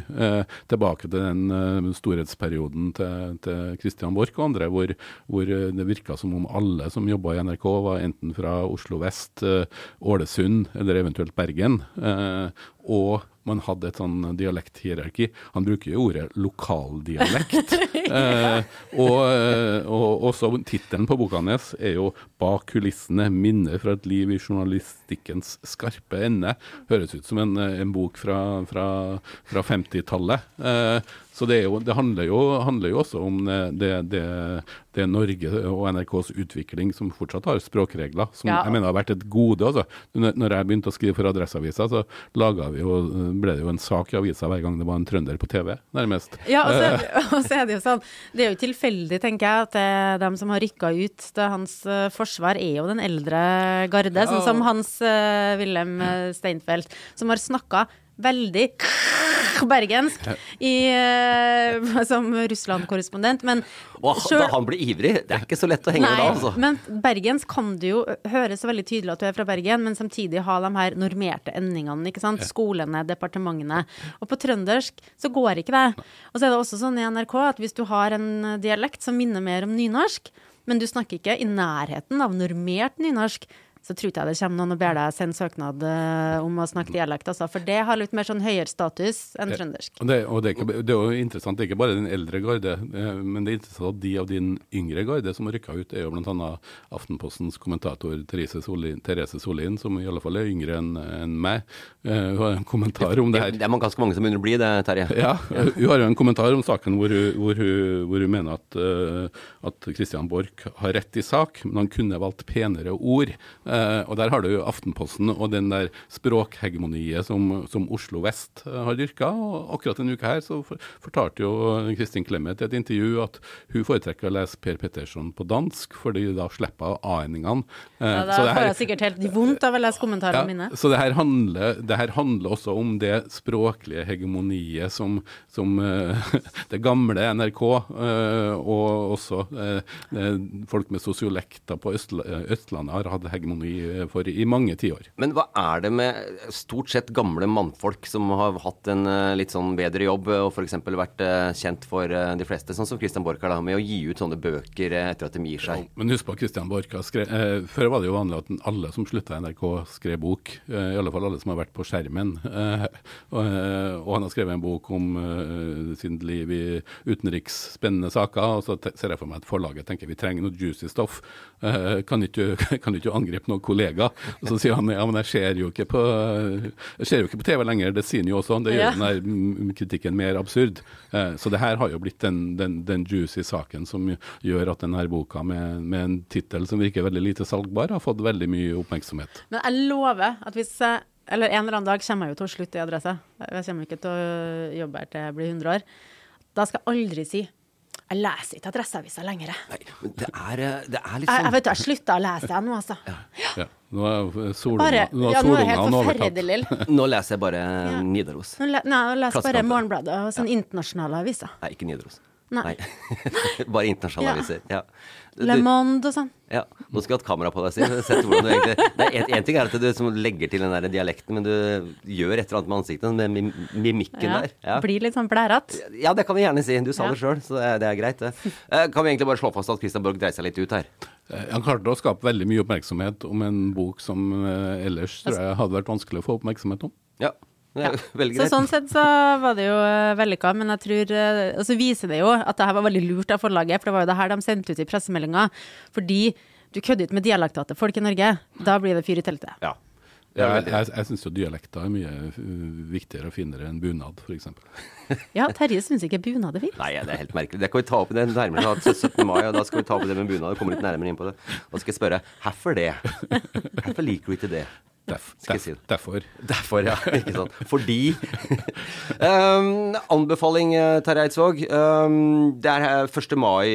tilbake 0.72 1.10
til 1.10 1.22
den 1.22 1.92
storhetsperioden 1.96 2.90
til, 2.98 3.36
til 3.46 3.76
Christian 3.82 4.16
Borch 4.16 4.34
og 4.40 4.48
andre, 4.48 4.70
hvor, 4.72 4.94
hvor 5.30 5.46
det 5.46 5.88
virka 5.88 6.18
som 6.18 6.34
om 6.38 6.48
alle 6.50 6.90
som 6.94 7.08
jobba 7.10 7.36
i 7.36 7.44
NRK, 7.46 7.68
var 7.86 8.02
enten 8.02 8.15
enten 8.16 8.34
fra 8.34 8.66
Oslo 8.66 9.00
vest, 9.00 9.44
eh, 9.44 9.66
Ålesund 10.02 10.68
eller 10.74 10.96
eventuelt 10.96 11.36
Bergen. 11.36 11.84
Eh, 11.98 12.50
og 12.88 13.22
man 13.46 13.62
hadde 13.66 13.90
et 13.90 14.00
sånn 14.02 14.32
dialekthierarki. 14.38 15.30
Han 15.56 15.66
bruker 15.68 15.94
jo 15.94 16.08
ordet 16.08 16.28
lokaldialekt. 16.40 17.76
eh, 18.20 18.62
og, 18.98 19.18
og 19.86 20.26
også 20.32 20.52
tittelen 20.68 21.08
på 21.10 21.18
boka 21.20 21.42
hans 21.42 21.74
er 21.80 21.98
jo 22.00 22.12
'Bak 22.42 22.68
kulissene 22.74 23.30
minner 23.32 23.80
fra 23.80 23.96
et 23.96 24.08
liv 24.10 24.34
i 24.34 24.40
journalistikkens 24.40 25.58
skarpe 25.66 26.20
ende'. 26.28 26.58
Høres 26.90 27.16
ut 27.16 27.26
som 27.26 27.40
en, 27.42 27.56
en 27.58 27.94
bok 27.96 28.18
fra, 28.20 28.40
fra, 28.70 28.88
fra 29.48 29.64
50-tallet. 29.64 30.50
Eh, 30.60 31.14
så 31.36 31.46
det, 31.46 31.66
jo, 31.66 31.82
det 31.84 31.94
handler, 31.98 32.30
jo, 32.30 32.38
handler, 32.64 32.94
jo, 32.94 33.02
også 33.02 33.20
om 33.20 33.42
det, 33.76 33.90
det, 34.08 34.24
det, 34.96 35.08
Norge 35.12 35.50
og 35.68 35.82
NRKs 35.92 36.30
utvikling 36.32 36.94
som 36.96 37.10
fortsatt 37.12 37.50
har 37.50 37.60
språkregler, 37.60 38.30
som 38.32 38.48
ja. 38.48 38.62
jeg 38.64 38.72
mener 38.72 38.88
har 38.88 38.96
vært 38.96 39.12
et 39.18 39.26
gode. 39.28 39.68
Altså. 39.68 39.84
Når 40.16 40.56
jeg 40.56 40.70
begynte 40.70 40.94
å 40.94 40.96
skrive 40.96 41.18
for 41.18 41.28
Adresseavisa, 41.28 41.90
så 41.92 42.06
laga 42.40 42.70
vi 42.72 42.86
jo 42.86 43.02
ble 43.44 43.58
det 43.58 43.66
jo 43.66 43.72
en 43.74 43.82
sak 43.82 44.14
i 44.14 44.20
avisa 44.20 44.50
hver 44.52 44.64
gang 44.64 44.80
det 44.80 44.88
var 44.88 45.02
en 45.02 45.08
trønder 45.08 45.38
på 45.42 45.50
TV, 45.52 45.76
nærmest. 45.96 46.40
Ja, 46.50 46.66
og 46.66 46.74
så, 46.76 46.96
Eh, 46.96 47.32
og 47.36 47.44
så 47.46 47.60
er 47.60 47.68
det 47.68 47.78
jo 47.78 47.84
sånn 47.84 48.04
Det 48.36 48.46
er 48.46 48.54
jo 48.54 48.62
tilfeldig, 48.62 49.20
tenker 49.24 49.48
jeg, 49.48 49.68
at 49.68 49.76
det, 49.76 49.90
dem 50.24 50.40
som 50.40 50.54
har 50.54 50.64
rykka 50.64 50.92
ut 50.96 51.28
til 51.36 51.54
hans 51.56 51.78
eh, 51.90 52.08
forsvar, 52.14 52.60
er 52.62 52.80
jo 52.82 52.88
den 52.90 53.04
eldre 53.04 53.42
garde, 53.94 54.28
sånn 54.30 54.44
som 54.46 54.64
Hans 54.66 54.96
uh, 55.04 55.56
Wilhelm 55.60 56.00
eh, 56.04 56.32
Steinfeld, 56.36 56.90
som 57.18 57.32
har 57.32 57.42
snakka 57.42 57.86
veldig 58.22 58.68
bergensk 59.74 60.28
i, 60.60 60.74
uh, 60.92 62.02
som 62.08 62.28
Russland-korrespondent, 62.36 63.46
men 63.48 63.64
Og 64.02 64.20
da 64.30 64.48
han 64.52 64.68
blir 64.68 64.82
ivrig, 64.82 65.14
det 65.28 65.38
er 65.38 65.46
ikke 65.46 65.60
så 65.60 65.70
lett 65.70 65.88
å 65.88 65.94
henge 65.96 66.08
med 66.08 66.22
da, 66.22 66.30
altså. 66.34 66.54
men 66.62 66.80
bergensk 67.04 67.50
kan 67.52 67.74
du 67.82 67.88
jo 67.88 68.02
høre 68.32 68.58
så 68.60 68.70
veldig 68.70 68.86
tydelig 68.88 69.16
at 69.16 69.24
du 69.24 69.28
er 69.30 69.38
fra 69.38 69.48
Bergen, 69.48 69.84
men 69.86 69.98
samtidig 69.98 70.44
ha 70.46 70.60
de 70.64 70.72
her 70.76 70.98
normerte 71.00 71.54
endingene, 71.56 72.10
ikke 72.12 72.24
sant. 72.24 72.44
Skolene, 72.46 73.04
departementene. 73.08 73.84
Og 74.22 74.30
på 74.30 74.40
trøndersk 74.40 75.00
så 75.22 75.32
går 75.34 75.62
ikke 75.62 75.76
det. 75.76 76.08
Og 76.34 76.40
så 76.40 76.46
er 76.46 76.52
det 76.52 76.60
også 76.60 76.82
sånn 76.82 77.00
i 77.00 77.08
NRK 77.08 77.38
at 77.46 77.62
hvis 77.62 77.76
du 77.78 77.86
har 77.90 78.16
en 78.16 78.58
dialekt 78.62 79.06
som 79.06 79.18
minner 79.18 79.44
mer 79.44 79.68
om 79.68 79.74
nynorsk, 79.76 80.32
men 80.66 80.82
du 80.82 80.88
snakker 80.90 81.20
ikke 81.20 81.38
i 81.38 81.48
nærheten 81.48 82.22
av 82.26 82.34
normert 82.34 82.98
nynorsk, 83.02 83.46
så 83.86 83.94
tror 83.94 84.10
ikke 84.10 84.24
jeg 84.24 84.34
det 84.34 84.40
kommer 84.40 84.58
noen 84.58 84.74
og 84.74 84.80
ber 84.82 84.96
deg 84.98 85.14
sende 85.14 85.38
søknad 85.38 85.84
eh, 85.86 86.42
om 86.42 86.56
å 86.58 86.66
snakke 86.66 86.94
dialekt, 86.96 87.28
altså. 87.30 87.46
For 87.52 87.62
det 87.62 87.78
har 87.86 88.00
litt 88.00 88.16
mer 88.18 88.26
sånn 88.26 88.42
høyere 88.42 88.66
status 88.72 89.20
enn 89.38 89.52
trøndersk. 89.54 90.00
Og 90.02 90.10
det, 90.10 90.18
og 90.26 90.42
det, 90.42 90.50
er 90.52 90.56
ikke, 90.56 90.80
det 90.82 90.96
er 90.96 91.12
jo 91.12 91.20
interessant, 91.22 91.60
det 91.60 91.66
er 91.66 91.70
ikke 91.70 91.78
bare 91.84 91.98
den 92.00 92.08
eldre 92.10 92.42
garde, 92.42 92.74
eh, 92.82 93.20
men 93.22 93.46
det 93.46 93.54
er 93.54 93.60
interessant 93.60 93.92
at 93.92 94.00
de 94.02 94.14
av 94.24 94.30
din 94.32 94.56
yngre 94.74 95.04
garde 95.06 95.34
som 95.38 95.46
har 95.46 95.58
rykka 95.60 95.76
ut, 95.78 95.94
er 95.94 96.08
jo 96.08 96.14
bl.a. 96.16 96.50
Aftenpostens 96.98 97.60
kommentator 97.62 98.18
Therese 98.32 98.64
Solin, 98.66 98.98
Therese 99.06 99.38
Solin, 99.44 99.78
som 99.82 100.00
i 100.02 100.08
alle 100.10 100.24
fall 100.24 100.42
er 100.42 100.50
yngre 100.50 100.80
enn 100.80 100.90
en 100.98 101.38
meg. 101.46 101.62
Eh, 102.08 102.32
Hun 102.34 102.42
har 102.42 102.58
en 102.58 102.66
kommentar 102.66 103.22
om 103.22 103.30
det 103.36 103.44
her. 103.44 103.54
Det 103.54 103.70
er 103.70 103.78
ganske 103.86 104.02
mange 104.02 104.18
som 104.18 104.26
begynner 104.26 104.42
å 104.42 104.46
bli 104.48 104.58
det, 104.62 104.72
Terje. 104.90 105.08
Ja, 105.26 105.36
hun 105.50 105.88
har 105.92 106.02
jo 106.02 106.10
en 106.10 106.18
kommentar 106.18 106.58
om 106.58 106.66
saken 106.66 106.98
hvor 106.98 107.14
hun, 107.14 107.38
hvor 107.38 107.62
hun, 107.62 108.10
hvor 108.10 108.26
hun 108.26 108.34
mener 108.34 108.58
at, 108.58 108.80
at 109.70 109.88
Christian 109.94 110.28
Borch 110.32 110.66
har 110.82 110.98
rett 110.98 111.22
i 111.22 111.24
sak, 111.26 111.62
men 111.68 111.84
han 111.84 111.92
kunne 111.94 112.20
valgt 112.22 112.46
penere 112.50 112.94
ord. 112.98 113.32
Eh, 113.76 114.02
og 114.10 114.18
der 114.20 114.32
har 114.34 114.44
du 114.46 114.50
Aftenposten 114.64 115.32
og 115.34 115.50
den 115.54 115.70
der 115.74 115.90
språkhegemoniet 116.14 117.28
som, 117.28 117.66
som 117.72 117.88
Oslo 117.94 118.22
vest 118.26 118.64
eh, 118.68 118.78
har 118.88 118.98
dyrka. 119.00 119.30
Og 119.32 119.74
akkurat 119.78 120.00
denne 120.02 120.16
uka 120.16 120.36
her 120.36 120.44
så 120.46 120.62
for, 120.66 120.82
fortalte 121.04 121.44
jo 121.46 121.52
Kristin 121.98 122.26
Clemet 122.28 122.62
i 122.64 122.68
et 122.68 122.76
intervju 122.78 123.22
at 123.26 123.40
hun 123.74 123.86
foretrekker 123.88 124.30
å 124.30 124.36
lese 124.38 124.60
Per 124.62 124.80
Petterson 124.82 125.32
på 125.36 125.48
dansk, 125.50 125.96
fordi 126.00 126.28
da 126.38 126.48
slipper 126.54 126.98
a-endingene. 127.02 127.66
Eh, 128.00 128.14
Ja, 128.16 128.24
da 128.30 128.40
får 128.56 128.70
jeg 128.70 128.78
sikkert 128.82 129.04
helt 129.06 129.24
vondt 129.36 129.66
av 129.68 129.76
å 129.76 129.82
lese 129.82 130.02
kommentarene 130.02 130.48
mine. 130.50 130.70
så 130.78 130.90
det 130.92 131.00
her, 131.02 131.16
handler, 131.18 131.80
det 131.82 131.98
her 132.00 132.14
handler 132.16 132.56
også 132.56 132.76
om 132.78 132.96
det 133.02 133.26
språklige 133.34 134.06
hegemoniet 134.08 134.94
som, 134.94 135.20
som 135.52 135.78
eh, 135.84 136.32
det 136.72 136.82
gamle 136.86 137.26
NRK, 137.36 137.62
eh, 138.06 138.54
og 138.56 139.16
også 139.18 139.42
eh, 139.52 139.96
eh, 140.16 140.38
folk 140.72 140.92
med 140.94 141.04
sosiolekter 141.04 141.80
på 141.82 141.94
Østla, 141.98 142.24
Østlandet 142.54 142.96
har 142.96 143.10
hatt 143.12 143.28
hegemoni 143.34 143.65
eh, 143.82 144.06
for 144.12 144.28
i 144.28 144.46
mange 144.50 144.76
tiår. 144.80 145.12
Men 145.22 145.34
hva 145.36 145.48
er 145.60 145.86
det 145.86 145.92
med 145.96 146.50
stort 146.54 146.92
sett 146.94 147.12
gamle 147.16 147.48
mannfolk 147.50 148.08
som 148.10 148.30
har 148.38 148.60
hatt 148.64 148.90
en 148.92 149.06
eh, 149.10 149.36
litt 149.40 149.54
sånn 149.56 149.76
bedre 149.78 150.08
jobb 150.08 150.30
og 150.36 150.52
f.eks. 150.52 150.78
vært 150.86 151.24
eh, 151.26 151.52
kjent 151.58 151.88
for 151.90 152.12
eh, 152.12 152.34
de 152.40 152.48
fleste, 152.48 152.76
sånn 152.78 152.90
som 152.90 153.02
Christian 153.02 153.26
Borch 153.26 153.44
har 153.44 153.62
med 153.66 153.78
å 153.78 153.84
gi 153.84 154.02
ut 154.10 154.22
sånne 154.22 154.40
bøker 154.42 154.96
eh, 154.96 155.12
etter 155.14 155.30
at 155.30 155.38
de 155.38 155.44
gir 155.46 155.64
seg? 155.64 155.88
Men 156.00 156.14
husk 156.14 156.28
på 156.28 156.38
Christian 156.40 156.72
Borch 156.72 156.92
eh, 156.96 157.66
Før 157.72 157.92
var 157.94 158.04
det 158.04 158.10
jo 158.10 158.18
vanlig 158.18 158.42
at 158.42 158.52
alle 158.72 158.92
som 158.96 159.08
slutta 159.08 159.38
i 159.38 159.44
NRK, 159.44 159.64
skrev 159.96 160.22
bok. 160.22 160.54
Eh, 160.70 160.92
I 160.96 161.00
alle 161.00 161.14
fall 161.14 161.30
alle 161.30 161.42
som 161.42 161.54
har 161.54 161.62
vært 161.64 161.76
på 161.76 161.88
skjermen. 161.88 162.36
Eh, 162.66 162.86
og, 163.36 163.42
eh, 163.46 163.96
og 164.00 164.10
han 164.16 164.24
har 164.26 164.32
skrevet 164.32 164.56
en 164.56 164.62
bok 164.64 164.88
om 164.96 165.18
eh, 165.20 165.90
sitt 166.00 166.24
liv 166.26 166.50
i 166.56 166.62
utenriks 167.06 167.58
spennende 167.76 168.10
saker. 168.14 168.60
Og 168.60 168.64
så 168.66 168.78
ser 168.96 169.14
jeg 169.14 169.20
for 169.20 169.30
meg 169.30 169.44
at 169.44 169.50
forlaget 169.50 169.88
tenker 169.90 170.10
vi 170.10 170.18
trenger 170.18 170.46
noe 170.46 170.56
juicy 170.56 170.90
stoff. 170.92 171.20
Eh, 171.66 172.00
kan 172.08 172.24
ikke 172.26 172.56
kan 172.84 172.96
ikke 172.96 173.10
du 173.10 173.14
angripe 173.46 173.52
noen 173.52 173.62
kollega? 173.62 174.10
Og 174.42 174.48
så 174.50 174.58
sier 174.60 174.76
han 174.76 174.88
ja, 174.90 175.06
men 175.06 175.16
jeg 175.22 175.26
ser 175.30 175.56
jo 175.60 175.70
ikke 175.72 175.86
på, 175.86 176.02
jo 177.00 177.26
ikke 177.28 177.40
på 177.42 177.46
TV 177.48 177.64
lenger. 177.66 177.92
Det 177.96 178.04
sier 178.06 178.24
han 178.24 178.30
jo 178.30 178.40
også. 178.42 178.60
Det 178.64 178.74
gjør 178.74 179.00
Ja. 179.00 179.14
den 179.20 179.74
kritikken 179.76 180.16
mer 180.16 180.36
absurd. 180.38 180.82
Eh, 181.12 181.36
så 181.38 181.50
det 181.52 181.60
her 181.60 181.78
har 181.78 181.90
jo 181.90 182.00
blitt 182.00 182.20
den, 182.20 182.56
den, 182.58 182.84
den 182.86 183.06
juicy 183.06 183.42
saken 183.44 183.86
som 183.86 184.18
gjør 184.44 184.72
at 184.72 184.80
denne 184.80 185.08
boka 185.08 185.44
med, 185.44 185.82
med 185.84 186.04
en 186.04 186.22
tittel 186.30 186.66
som 186.68 186.80
virker 186.80 187.04
veldig 187.04 187.22
lite 187.22 187.46
salgbar, 187.46 187.90
har 187.92 188.00
fått 188.00 188.22
veldig 188.22 188.48
mye 188.50 188.74
oppmerksomhet. 188.80 189.44
Men 189.52 189.62
jeg 189.64 189.88
lover 189.90 190.38
at 190.42 190.54
hvis 190.56 190.80
Eller 191.28 191.50
en 191.50 191.64
eller 191.66 191.74
annen 191.80 191.86
dag 191.90 192.02
kommer 192.06 192.28
jeg 192.28 192.36
jo 192.36 192.38
til 192.38 192.46
å 192.46 192.54
slutte 192.54 192.78
i 192.78 192.82
Adresse. 192.84 193.18
Jeg 193.50 193.66
kommer 193.66 193.84
ikke 193.88 193.98
til 193.98 194.12
å 194.12 194.74
jobbe 194.78 195.00
her 195.00 195.06
til 195.10 195.22
jeg 195.26 195.34
blir 195.36 195.48
100 195.50 195.72
år. 195.74 195.82
Da 196.56 196.66
skal 196.66 196.82
jeg 196.82 196.88
aldri 196.94 197.26
si 197.26 197.42
jeg 198.12 198.20
leser 198.22 198.60
ikke 198.60 198.70
Adresseavisa 198.70 199.24
lenger. 199.26 199.50
Nei, 199.72 199.80
men 200.02 200.12
det 200.20 200.28
er, 200.30 200.60
eh, 200.60 200.84
det 200.94 201.00
er 201.02 201.20
litt 201.20 201.30
Jeg, 201.30 201.36
sånn 201.36 201.46
jeg 201.48 201.54
vet 201.56 201.64
du, 201.64 201.70
jeg 201.72 201.82
slutta 201.82 202.16
å 202.20 202.22
lese 202.22 202.48
den 202.52 202.66
nå, 202.70 202.76
altså. 202.76 202.98
Ja, 203.58 203.66
nå 203.96 204.06
er 204.12 204.54
solunga 204.54 204.84
Bare, 204.84 205.02
ja, 205.02 205.08
nå 205.16 205.32
er 205.32 205.34
helt 205.34 205.48
solungene 205.48 205.98
overtatt. 206.02 206.22
forferdelig. 206.22 206.60
Nå 207.00 207.08
leser 207.10 207.36
jeg 207.36 207.40
bare 207.46 207.64
Ja. 207.66 208.02
Nidaros. 208.04 208.56
Nå 208.60 208.68
le- 208.70 208.82
Nei, 208.86 209.02
jeg 209.10 209.18
leser 209.24 209.42
bare 209.50 209.64
Morgenbladet 209.64 210.20
og 210.28 210.32
sånne 210.38 210.54
internasjonale 210.60 211.22
aviser. 211.26 211.50
Nei, 211.64 211.70
ikke 211.74 211.86
Nidaros. 211.90 212.20
Nei. 212.54 212.76
bare 213.74 213.86
internasjonale 213.90 214.30
Ja. 214.30 214.34
aviser. 214.38 214.62
Ja. 214.70 214.82
Le 215.38 215.56
Monde 215.60 216.08
og 216.08 216.14
sånn. 216.16 216.30
Ja, 216.48 216.62
Nå 216.94 217.02
skulle 217.04 217.18
hatt 217.18 217.26
kamera 217.28 217.50
på 217.52 217.60
deg, 217.66 217.74
Siv. 217.76 217.90
En 219.36 219.44
ting 219.44 219.58
er 219.58 219.66
at 219.68 219.74
du 219.82 219.88
som 219.98 220.08
legger 220.16 220.48
til 220.52 220.62
den 220.64 220.72
der 220.72 220.88
dialekten, 220.94 221.36
men 221.36 221.44
du 221.44 221.52
gjør 222.08 222.38
et 222.40 222.46
eller 222.52 222.60
annet 222.62 222.70
med 222.72 222.78
ansiktet, 222.78 223.16
med 223.18 223.34
mim 223.34 223.50
mimikken 223.74 224.24
Ja. 224.30 224.42
der. 224.46 224.54
Ja. 224.64 224.78
Blir 224.86 225.02
litt 225.04 225.16
sånn 225.18 225.28
blærete. 225.28 225.82
ja, 226.00 226.14
det 226.14 226.26
kan 226.28 226.36
vi 226.38 226.44
gjerne 226.46 226.64
si. 226.64 226.78
Du 226.86 226.94
sa 226.94 227.06
Ja. 227.06 227.10
det 227.12 227.20
sjøl, 227.20 227.42
så 227.44 227.60
det 227.80 227.84
er, 227.90 227.96
greit, 228.00 228.18
det. 228.20 228.34
Eh, 228.72 228.88
Kan 228.88 229.04
vi 229.04 229.12
egentlig 229.16 229.28
bare 229.28 229.38
slå 229.42 229.52
fast 229.54 229.70
at 229.70 229.80
Christian 229.80 230.04
Borg 230.04 230.18
dreier 230.20 230.32
seg 230.34 230.46
litt 230.46 230.58
ut 230.58 230.72
her? 230.72 230.86
Eh, 231.32 231.46
Han 231.52 231.62
klarte 231.64 231.84
å 231.92 231.98
skape 231.98 232.22
veldig 232.24 232.48
mye 232.48 232.64
oppmerksomhet 232.64 233.26
om 233.26 233.42
en 233.42 233.74
bok 233.74 234.00
som 234.00 234.46
eh, 234.46 234.86
ellers 234.86 235.24
tror 235.24 235.36
jeg 235.36 235.56
hadde 235.58 235.72
vært 235.82 235.92
vanskelig 235.92 236.22
å 236.22 236.28
få 236.30 236.40
oppmerksomhet 236.40 236.84
om. 236.88 236.92
Ja. 237.20 237.32
Er 237.76 237.98
Så 238.40 238.48
sånn 238.52 238.70
sett 238.72 238.88
så 238.92 239.04
var 239.44 239.58
det 239.58 239.68
jo 239.68 239.76
eh, 239.76 240.14
vellykka, 240.16 240.54
men 240.56 240.72
jeg 240.76 240.84
tror 240.86 241.12
eh, 241.12 241.40
Og 241.60 241.66
så 241.68 241.76
viser 241.76 242.12
det 242.14 242.22
jo 242.22 242.30
at 242.32 242.56
det 242.56 242.68
her 242.70 242.78
var 242.78 242.86
veldig 242.88 243.04
lurt 243.10 243.34
av 243.36 243.42
forlaget, 243.44 243.82
for 243.82 243.92
det 243.92 243.96
var 243.98 244.06
jo 244.06 244.12
det 244.14 244.20
her 244.22 244.32
de 244.32 244.38
sendte 244.46 244.76
ut 244.76 244.80
i 244.80 244.88
pressemeldinga. 244.88 245.50
Fordi 245.96 246.22
du 246.76 246.80
kødder 246.84 247.10
ut 247.10 247.16
med 247.16 247.26
dialekta 247.28 247.66
til 247.68 247.80
folk 247.80 247.98
i 248.00 248.04
Norge. 248.04 248.38
Da 248.68 248.78
blir 248.84 248.96
det 248.98 249.04
fyr 249.08 249.20
i 249.20 249.26
teltet. 249.26 249.56
Ja. 249.64 249.76
Ja, 250.36 250.50
jeg 250.58 250.66
jeg, 250.68 250.88
jeg 250.92 251.08
syns 251.08 251.22
jo 251.24 251.30
dialekter 251.32 251.86
er 251.86 251.92
mye 251.94 252.10
uh, 252.36 252.40
viktigere 252.92 253.30
og 253.30 253.36
finere 253.38 253.70
enn 253.70 253.78
bunad, 253.80 254.20
f.eks. 254.20 254.50
Ja, 255.38 255.46
Terje 255.56 255.80
syns 255.86 256.04
ikke 256.04 256.20
bunad 256.26 256.58
er 256.60 256.66
fint. 256.66 256.76
Nei, 256.82 256.90
det 256.98 257.14
er 257.14 257.22
helt 257.22 257.36
merkelig. 257.38 257.62
Det 257.62 257.70
kan 257.72 257.80
vi 257.80 257.88
ta 257.88 258.02
opp 258.04 258.12
i 258.12 258.18
det 258.18 258.26
nærmere 258.34 258.74
til 258.84 258.98
17. 258.98 259.22
mai, 259.30 259.40
og 259.46 259.56
da 259.56 259.64
skal 259.64 259.80
vi 259.80 259.86
ta 259.88 259.96
opp 259.96 260.04
det 260.10 260.18
med 260.20 260.28
bunad 260.28 260.50
og 260.50 260.60
komme 260.60 260.76
litt 260.76 260.84
nærmere 260.84 261.14
inn 261.14 261.20
på 261.20 261.30
det. 261.30 261.38
Og 261.70 261.78
så 261.78 261.86
skal 261.86 261.94
jeg 261.94 262.00
spørre 262.02 262.20
hvorfor 262.44 262.76
det? 262.76 262.90
Hvorfor 263.86 264.04
liker 264.04 264.28
du 264.28 264.36
ikke 264.36 264.52
det? 264.52 264.66
Derf, 265.06 265.36
derf, 265.46 265.62
si 265.62 265.74
derfor. 265.86 266.24
Derfor, 266.42 266.82
ja. 266.88 266.96
Ikke 267.14 267.36
sant. 267.36 267.58
Fordi 267.70 268.16
um, 269.22 269.94
Anbefaling, 270.16 270.74
eh, 270.80 270.98
Terje 271.06 271.28
Eidsvåg. 271.28 271.62
Um, 271.70 272.56
det 272.62 272.72
er 272.72 272.86
eh, 273.06 273.20
1. 273.22 273.36
mai 273.38 273.68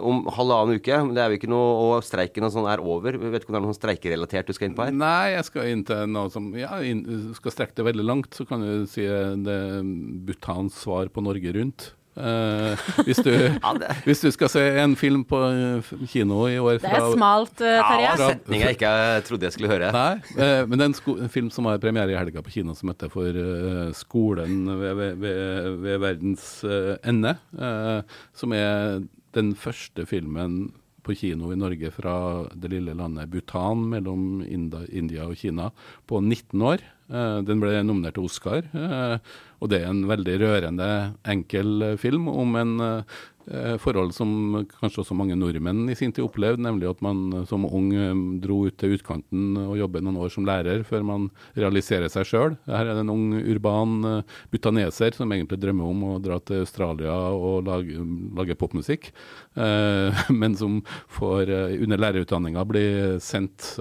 om 0.00 0.14
om 0.14 0.30
halvannen 0.36 0.78
uke. 0.78 1.00
Det 1.14 1.20
er 1.20 1.32
jo 1.32 1.38
ikke 1.40 1.50
noe 1.50 1.72
Og 1.82 2.06
streiken 2.06 2.46
og 2.46 2.52
sånn 2.54 2.68
er 2.70 2.82
over. 2.82 3.18
Jeg 3.18 3.34
vet 3.34 3.44
ikke 3.44 3.52
om 3.52 3.56
det 3.56 3.60
er 3.60 3.66
noe 3.66 3.74
sånn 3.74 3.80
streikerelatert 3.80 4.48
du 4.48 4.56
skal 4.56 4.70
inn 4.70 4.78
på 4.78 4.86
her? 4.86 4.94
Nei, 4.94 5.34
jeg 5.34 5.48
skal 5.50 5.72
inn 5.72 5.84
til 5.88 6.06
noe 6.14 6.32
som 6.32 6.48
Ja, 6.58 6.78
inn, 6.84 7.04
skal 7.36 7.54
strekke 7.54 7.76
det 7.80 7.88
veldig 7.90 8.06
langt, 8.06 8.32
så 8.36 8.46
kan 8.48 8.64
du 8.64 8.86
si 8.90 9.04
det 9.04 9.58
er 9.58 9.84
Bhutans 10.24 10.78
svar 10.84 11.10
på 11.12 11.24
Norge 11.24 11.54
Rundt. 11.56 11.90
Eh, 12.16 12.82
hvis, 13.08 13.18
du, 13.26 13.30
det- 13.80 13.94
hvis 14.06 14.20
du 14.22 14.28
skal 14.30 14.48
se 14.52 14.62
en 14.84 14.94
film 14.96 15.24
på 15.26 15.40
eh, 15.50 15.88
kino 16.12 16.44
i 16.46 16.58
år 16.62 16.78
Det 16.78 16.86
er 16.86 17.00
fra 17.00 17.08
smalt, 17.16 17.58
Ja, 17.64 17.80
Terje. 17.88 18.12
fra- 18.16 18.28
setning 18.30 18.60
jeg 18.62 18.76
ikke 18.76 18.92
trodde 19.26 19.48
jeg 19.48 19.52
skulle 19.56 19.72
høre. 19.72 19.90
Nei, 19.92 20.14
uh, 20.38 20.62
men 20.68 20.78
det 20.78 20.84
er 20.84 20.90
en, 20.92 20.94
sko 21.00 21.16
en 21.18 21.32
film 21.34 21.50
som 21.50 21.66
har 21.66 21.78
premiere 21.82 22.14
i 22.14 22.18
helga 22.18 22.42
på 22.46 22.54
kino 22.54 22.74
som 22.78 22.92
heter 22.92 23.10
For 23.10 23.40
skolen 23.98 24.64
ved, 24.78 24.94
ved, 25.00 25.18
ved, 25.24 25.76
ved 25.82 25.98
verdens 26.04 26.46
ende. 27.04 27.34
som 28.34 28.52
er 28.54 29.02
den 29.34 29.54
første 29.58 30.06
filmen 30.06 30.68
på 31.04 31.12
kino 31.18 31.50
i 31.52 31.56
Norge 31.58 31.90
fra 31.92 32.14
det 32.56 32.70
lille 32.72 32.94
landet 32.96 33.28
Bhutan 33.32 33.82
mellom 33.90 34.40
India 34.46 35.26
og 35.26 35.34
Kina 35.36 35.66
på 36.08 36.20
19 36.22 36.62
år. 36.64 36.78
Eh, 37.12 37.38
den 37.44 37.60
ble 37.60 37.82
nominert 37.84 38.16
til 38.16 38.24
Oscar, 38.24 38.64
eh, 38.72 39.18
og 39.60 39.68
det 39.68 39.82
er 39.82 39.90
en 39.90 40.06
veldig 40.08 40.38
rørende, 40.40 40.88
enkel 41.28 41.90
eh, 41.90 42.00
film 42.00 42.30
om 42.32 42.56
en 42.56 42.74
forhold 43.76 44.14
som 44.16 44.30
kanskje 44.70 45.02
også 45.02 45.12
mange 45.12 45.34
nordmenn 45.36 45.82
i 45.92 45.94
sin 45.98 46.14
tid 46.16 46.24
opplevde, 46.24 46.62
nemlig 46.64 46.86
at 46.88 47.02
man 47.04 47.42
som 47.44 47.66
ung 47.68 47.90
dro 48.40 48.62
ut 48.64 48.78
til 48.80 48.94
utkanten 48.96 49.58
og 49.60 49.74
jobbet 49.76 50.00
noen 50.06 50.16
år 50.24 50.30
som 50.32 50.46
lærer 50.48 50.80
før 50.88 51.04
man 51.04 51.26
realiserer 51.52 52.08
seg 52.08 52.24
sjøl. 52.24 52.56
Her 52.64 52.88
er 52.88 52.96
det 52.96 53.02
en 53.02 53.12
ung 53.12 53.34
urban 53.36 54.22
butaneser 54.48 55.12
som 55.12 55.34
egentlig 55.36 55.58
drømmer 55.60 55.90
om 55.92 56.06
å 56.08 56.14
dra 56.24 56.38
til 56.40 56.62
Australia 56.64 57.18
og 57.36 57.68
lage, 57.68 58.00
lage 58.40 58.56
popmusikk, 58.56 59.10
men 60.40 60.56
som 60.56 60.80
får 61.12 61.52
under 61.84 62.00
lærerutdanninga 62.00 62.64
bli 62.72 62.86
sendt 63.20 63.74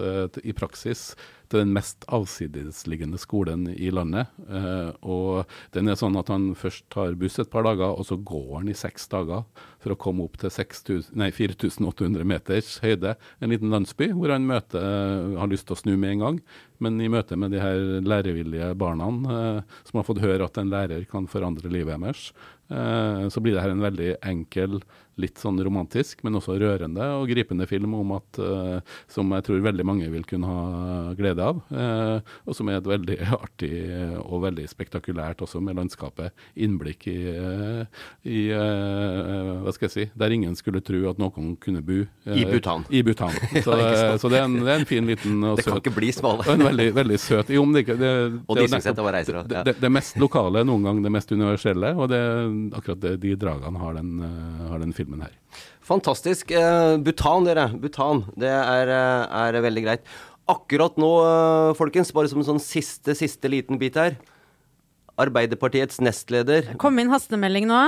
i 0.43 0.51
praksis 0.59 1.13
er 1.53 1.63
den 1.63 1.75
mest 1.75 2.05
avsidesliggende 2.13 3.19
skolen 3.21 3.67
i 3.71 3.91
landet. 3.93 4.31
Eh, 4.49 4.89
og 5.01 5.49
den 5.75 5.91
er 5.91 5.99
sånn 5.99 6.17
at 6.19 6.31
han 6.33 6.51
først 6.57 6.87
tar 6.93 7.17
buss 7.19 7.39
et 7.41 7.51
par 7.53 7.67
dager, 7.67 7.93
og 7.93 8.07
så 8.07 8.17
går 8.17 8.59
han 8.59 8.71
i 8.71 8.77
seks 8.77 9.07
dager 9.11 9.45
for 9.83 9.93
å 9.93 9.99
komme 9.99 10.25
opp 10.25 10.39
til 10.41 10.53
6000 10.53 11.13
nei, 11.19 11.29
4800 11.35 12.27
meters 12.27 12.77
høyde. 12.83 13.15
En 13.43 13.53
liten 13.53 13.73
landsby 13.73 14.11
hvor 14.15 14.33
han 14.33 14.47
møter, 14.47 14.83
har 15.37 15.51
lyst 15.51 15.67
til 15.69 15.77
å 15.77 15.81
snu 15.83 15.95
med 15.97 16.15
en 16.15 16.23
gang. 16.25 16.39
Men 16.83 16.99
i 17.01 17.11
møte 17.11 17.37
med 17.39 17.53
de 17.53 17.61
her 17.61 18.01
lærevillige 18.03 18.73
barna 18.79 19.07
eh, 19.07 19.77
som 19.87 19.99
har 19.99 20.07
fått 20.07 20.23
høre 20.23 20.47
at 20.47 20.59
en 20.59 20.71
lærer 20.73 21.05
kan 21.09 21.29
forandre 21.31 21.71
livet 21.71 22.01
deres, 22.01 22.31
eh, 22.31 22.62
så 22.73 23.41
blir 23.43 23.55
det 23.55 23.63
her 23.63 23.73
en 23.73 23.83
veldig 23.83 24.11
enkel 24.25 24.79
litt 25.21 25.37
sånn 25.37 25.59
romantisk, 25.61 26.23
men 26.25 26.39
også 26.39 26.55
rørende 26.57 27.05
og 27.19 27.27
gripende 27.29 27.67
film 27.69 27.93
om 27.99 28.15
at, 28.17 28.39
uh, 28.41 28.95
som 29.11 29.29
jeg 29.35 29.45
tror 29.45 29.61
veldig 29.67 29.85
mange 29.85 30.09
vil 30.09 30.25
kunne 30.27 30.49
ha 30.49 31.13
glede 31.17 31.45
av. 31.45 31.59
Uh, 31.69 32.17
og 32.47 32.57
som 32.57 32.69
er 32.71 32.79
et 32.79 32.89
veldig 32.89 33.19
artig 33.43 33.73
og 34.23 34.43
veldig 34.47 34.65
spektakulært 34.69 35.43
også, 35.45 35.61
med 35.63 35.77
landskapet. 35.77 36.33
Innblikk 36.65 37.07
i, 37.11 37.17
i 38.25 38.41
hva 38.53 39.73
skal 39.75 39.87
jeg 39.87 39.93
si, 39.93 40.05
der 40.17 40.33
ingen 40.33 40.55
skulle 40.57 40.81
tro 40.85 41.03
at 41.11 41.19
noen 41.21 41.53
kunne 41.61 41.83
bo. 41.85 42.01
I 42.25 42.45
Bhutan. 42.49 42.87
I 42.89 43.03
Bhutan. 43.05 43.33
Så, 43.63 43.75
så 44.19 44.29
det, 44.31 44.39
er 44.39 44.47
en, 44.47 44.55
det, 44.63 44.69
er 44.71 44.81
en, 44.81 44.87
fin 44.87 45.05
liten 45.07 45.43
og 45.45 45.57
Det 45.57 45.65
kan 45.65 45.77
søt, 45.77 45.83
ikke 45.83 45.93
bli 45.95 46.09
smalere. 46.15 46.55
En 46.55 46.65
veldig, 46.65 46.87
veldig 46.95 47.17
søt 47.21 47.51
jo, 47.53 47.63
det, 47.75 47.83
det, 47.99 48.09
Og 48.49 48.57
de 48.57 48.65
syns 48.71 48.87
det 48.89 49.05
var 49.05 49.15
reiser. 49.15 49.37
Det, 49.47 49.61
det, 49.67 49.75
det, 49.81 49.91
mest 49.93 50.17
lokale 50.19 50.63
noen 50.67 50.87
gang 50.87 50.99
det 51.05 51.11
mest 51.13 51.31
universelle, 51.31 51.93
og 51.95 52.09
det, 52.11 52.19
akkurat 52.71 53.01
de 53.21 53.33
dragene 53.39 53.81
har 53.81 53.97
den, 53.97 54.11
har 54.69 54.83
den 54.83 54.93
filmen 54.95 55.23
her. 55.25 55.33
Fantastisk. 55.83 56.53
Butan, 57.03 57.47
dere. 57.47 57.67
Butan. 57.75 58.23
Det 58.39 58.51
er, 58.51 58.91
uh, 58.93 59.41
er, 59.43 59.59
veldig 59.65 59.83
greit. 59.83 60.13
Akkurat 60.49 60.95
nå, 60.99 61.09
folkens, 61.79 62.11
bare 62.15 62.31
som 62.31 62.41
en 62.41 62.47
sånn 62.53 62.63
siste, 62.63 63.15
siste 63.19 63.51
liten 63.51 63.79
bit 63.79 63.99
her. 63.99 64.17
Arbeiderpartiets 65.19 65.99
nestleder 66.01 66.73
Kom 66.81 66.97
inn 66.97 67.11
hastemelding 67.13 67.67
nå. 67.69 67.81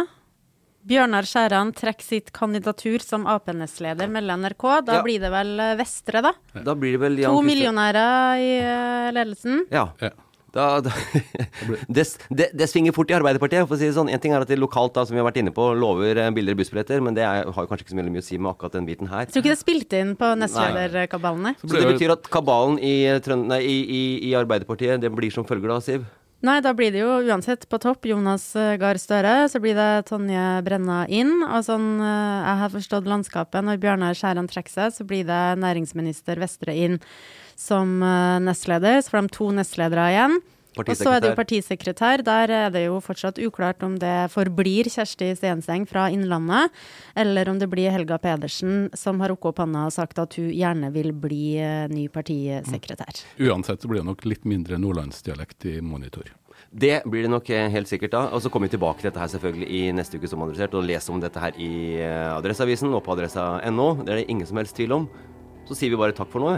Bjørnar 0.85 1.25
Skjæran 1.25 1.71
trekker 1.73 2.05
sitt 2.05 2.27
kandidatur 2.35 3.01
som 3.01 3.23
Ap-nestleder, 3.25 4.05
melder 4.11 4.38
NRK. 4.38 4.65
Da 4.85 4.99
ja. 4.99 5.05
blir 5.05 5.23
det 5.23 5.31
vel 5.33 5.55
Vestre, 5.79 6.21
da? 6.21 6.35
Da 6.53 6.75
blir 6.77 6.93
det 6.93 7.01
vel 7.01 7.17
Jan 7.23 7.33
To 7.33 7.41
millionærer 7.41 8.43
i 8.43 8.51
ledelsen. 9.15 9.63
Ja. 9.73 9.88
ja. 10.03 10.11
Da, 10.56 10.80
da, 10.80 10.91
det, 11.96 12.06
det, 12.30 12.50
det, 12.56 12.68
svinger 12.72 12.96
fort 12.96 13.12
i 13.12 13.18
Arbeiderpartiet. 13.18 13.68
for 13.68 13.76
å 13.76 13.80
si 13.80 13.89
det 13.89 13.98
sånn. 13.98 14.12
En 14.12 14.22
ting 14.24 14.32
er 14.32 14.46
at 14.46 14.52
de 14.52 14.58
lokalt 14.60 14.96
da, 14.96 15.04
som 15.04 15.18
vi 15.18 15.20
har 15.20 15.28
vært 15.28 15.41
inne 15.41 15.52
på, 15.56 15.68
lover 15.76 16.22
eh, 16.24 16.32
billigere 16.36 16.62
bussbilletter, 16.62 17.04
men 17.04 17.18
det 17.18 17.26
er, 17.28 17.50
har 17.52 17.65
jo 17.65 17.72
kanskje 17.72 17.88
ikke 17.88 17.96
så 17.96 18.00
mye 18.00 18.24
å 18.24 18.28
si 18.30 18.39
med 18.39 18.54
akkurat 18.54 18.78
den 18.78 18.88
biten 18.88 19.12
her. 19.12 19.26
Jeg 19.26 19.36
tror 19.36 19.44
ikke 19.44 19.56
det 19.56 19.62
spilte 19.62 20.04
inn 20.04 20.13
på 20.20 20.32
nestlederkabalene. 20.39 21.58
Så 21.60 21.74
det 21.76 21.89
betyr 21.91 22.15
at 22.15 22.30
kabalen 22.32 22.80
i, 22.80 22.96
nei, 23.44 23.63
i, 23.68 23.80
i, 23.84 24.04
i 24.32 24.38
Arbeiderpartiet 24.39 25.04
det 25.04 25.12
blir 25.12 25.34
som 25.34 25.48
følger 25.48 25.76
da, 25.76 25.82
Siv? 25.84 26.08
Nei, 26.46 26.60
da 26.62 26.76
blir 26.78 26.91
det 26.94 27.00
jo 27.00 27.13
uansett 27.26 27.63
på 27.72 27.80
topp 27.82 28.06
Jonas 28.06 28.44
eh, 28.60 28.76
Gahr 28.80 29.00
Støre, 29.02 29.48
så 29.50 29.60
blir 29.63 29.76
det 29.78 30.06
Tonje 30.10 30.44
Brenna 30.65 31.06
inn. 31.08 31.39
Og 31.48 31.63
sånn 31.65 31.96
eh, 32.00 32.44
jeg 32.46 32.60
har 32.62 32.76
forstått 32.76 33.10
landskapet, 33.10 33.65
når 33.65 33.80
Bjørnar 33.82 34.18
Skjæran 34.18 34.50
trekker 34.52 34.74
seg, 34.74 34.94
så 34.94 35.08
blir 35.08 35.26
det 35.28 35.44
næringsminister 35.63 36.39
Vestre 36.39 36.76
inn 36.76 37.00
som 37.56 37.98
uh, 38.04 38.41
nestleder. 38.44 39.02
Så 39.02 39.13
får 39.13 39.26
de 39.26 39.36
to 39.39 39.50
nestledere 39.56 40.12
igjen. 40.13 40.38
Og 40.76 40.91
så 40.98 41.13
er 41.15 41.22
det 41.24 41.32
jo 41.32 41.38
partisekretær. 41.38 42.24
Der 42.26 42.52
er 42.52 42.72
det 42.74 42.86
jo 42.88 43.00
fortsatt 43.04 43.39
uklart 43.39 43.84
om 43.86 43.96
det 44.00 44.28
forblir 44.34 44.89
Kjersti 44.91 45.32
Stenseng 45.38 45.86
fra 45.88 46.10
Innlandet, 46.12 46.74
eller 47.15 47.50
om 47.52 47.60
det 47.62 47.70
blir 47.72 47.94
Helga 47.96 48.18
Pedersen 48.22 48.89
som 48.98 49.22
har 49.24 49.32
rukket 49.32 49.54
opp 49.54 49.62
hånda 49.63 49.86
og 49.88 49.96
sagt 49.96 50.20
at 50.22 50.36
hun 50.39 50.52
gjerne 50.52 50.91
vil 50.96 51.13
bli 51.15 51.56
uh, 51.63 51.86
ny 51.91 52.08
partisekretær. 52.12 53.24
Mm. 53.38 53.48
Uansett 53.48 53.84
så 53.84 53.91
blir 53.91 54.04
det 54.04 54.10
nok 54.12 54.28
litt 54.28 54.48
mindre 54.48 54.80
nordlandsdialekt 54.82 55.70
i 55.72 55.78
monitor. 55.86 56.34
Det 56.76 57.02
blir 57.08 57.24
det 57.24 57.32
nok 57.32 57.50
eh, 57.56 57.70
helt 57.72 57.88
sikkert 57.88 58.12
da. 58.12 58.22
Og 58.36 58.41
så 58.44 58.50
kommer 58.52 58.68
vi 58.68 58.76
tilbake 58.76 59.00
til 59.00 59.10
dette 59.10 59.22
her 59.22 59.32
selvfølgelig 59.32 59.68
i 59.72 59.82
neste 59.96 60.20
uke 60.20 60.28
som 60.28 60.44
adressert, 60.44 60.76
og 60.76 60.88
leser 60.88 61.15
om 61.15 61.22
dette 61.24 61.39
her 61.39 61.56
i 61.62 61.72
Adresseavisen 62.36 62.91
og 62.91 63.04
på 63.06 63.15
adressa.no. 63.15 63.89
Det 64.02 64.12
er 64.12 64.24
det 64.24 64.32
ingen 64.32 64.48
som 64.50 64.60
helst 64.60 64.76
tvil 64.76 64.96
om. 64.98 65.08
Så 65.70 65.78
sier 65.78 65.94
vi 65.94 66.00
bare 66.00 66.15
takk 66.15 66.32
for 66.34 66.44
nå. 66.44 66.58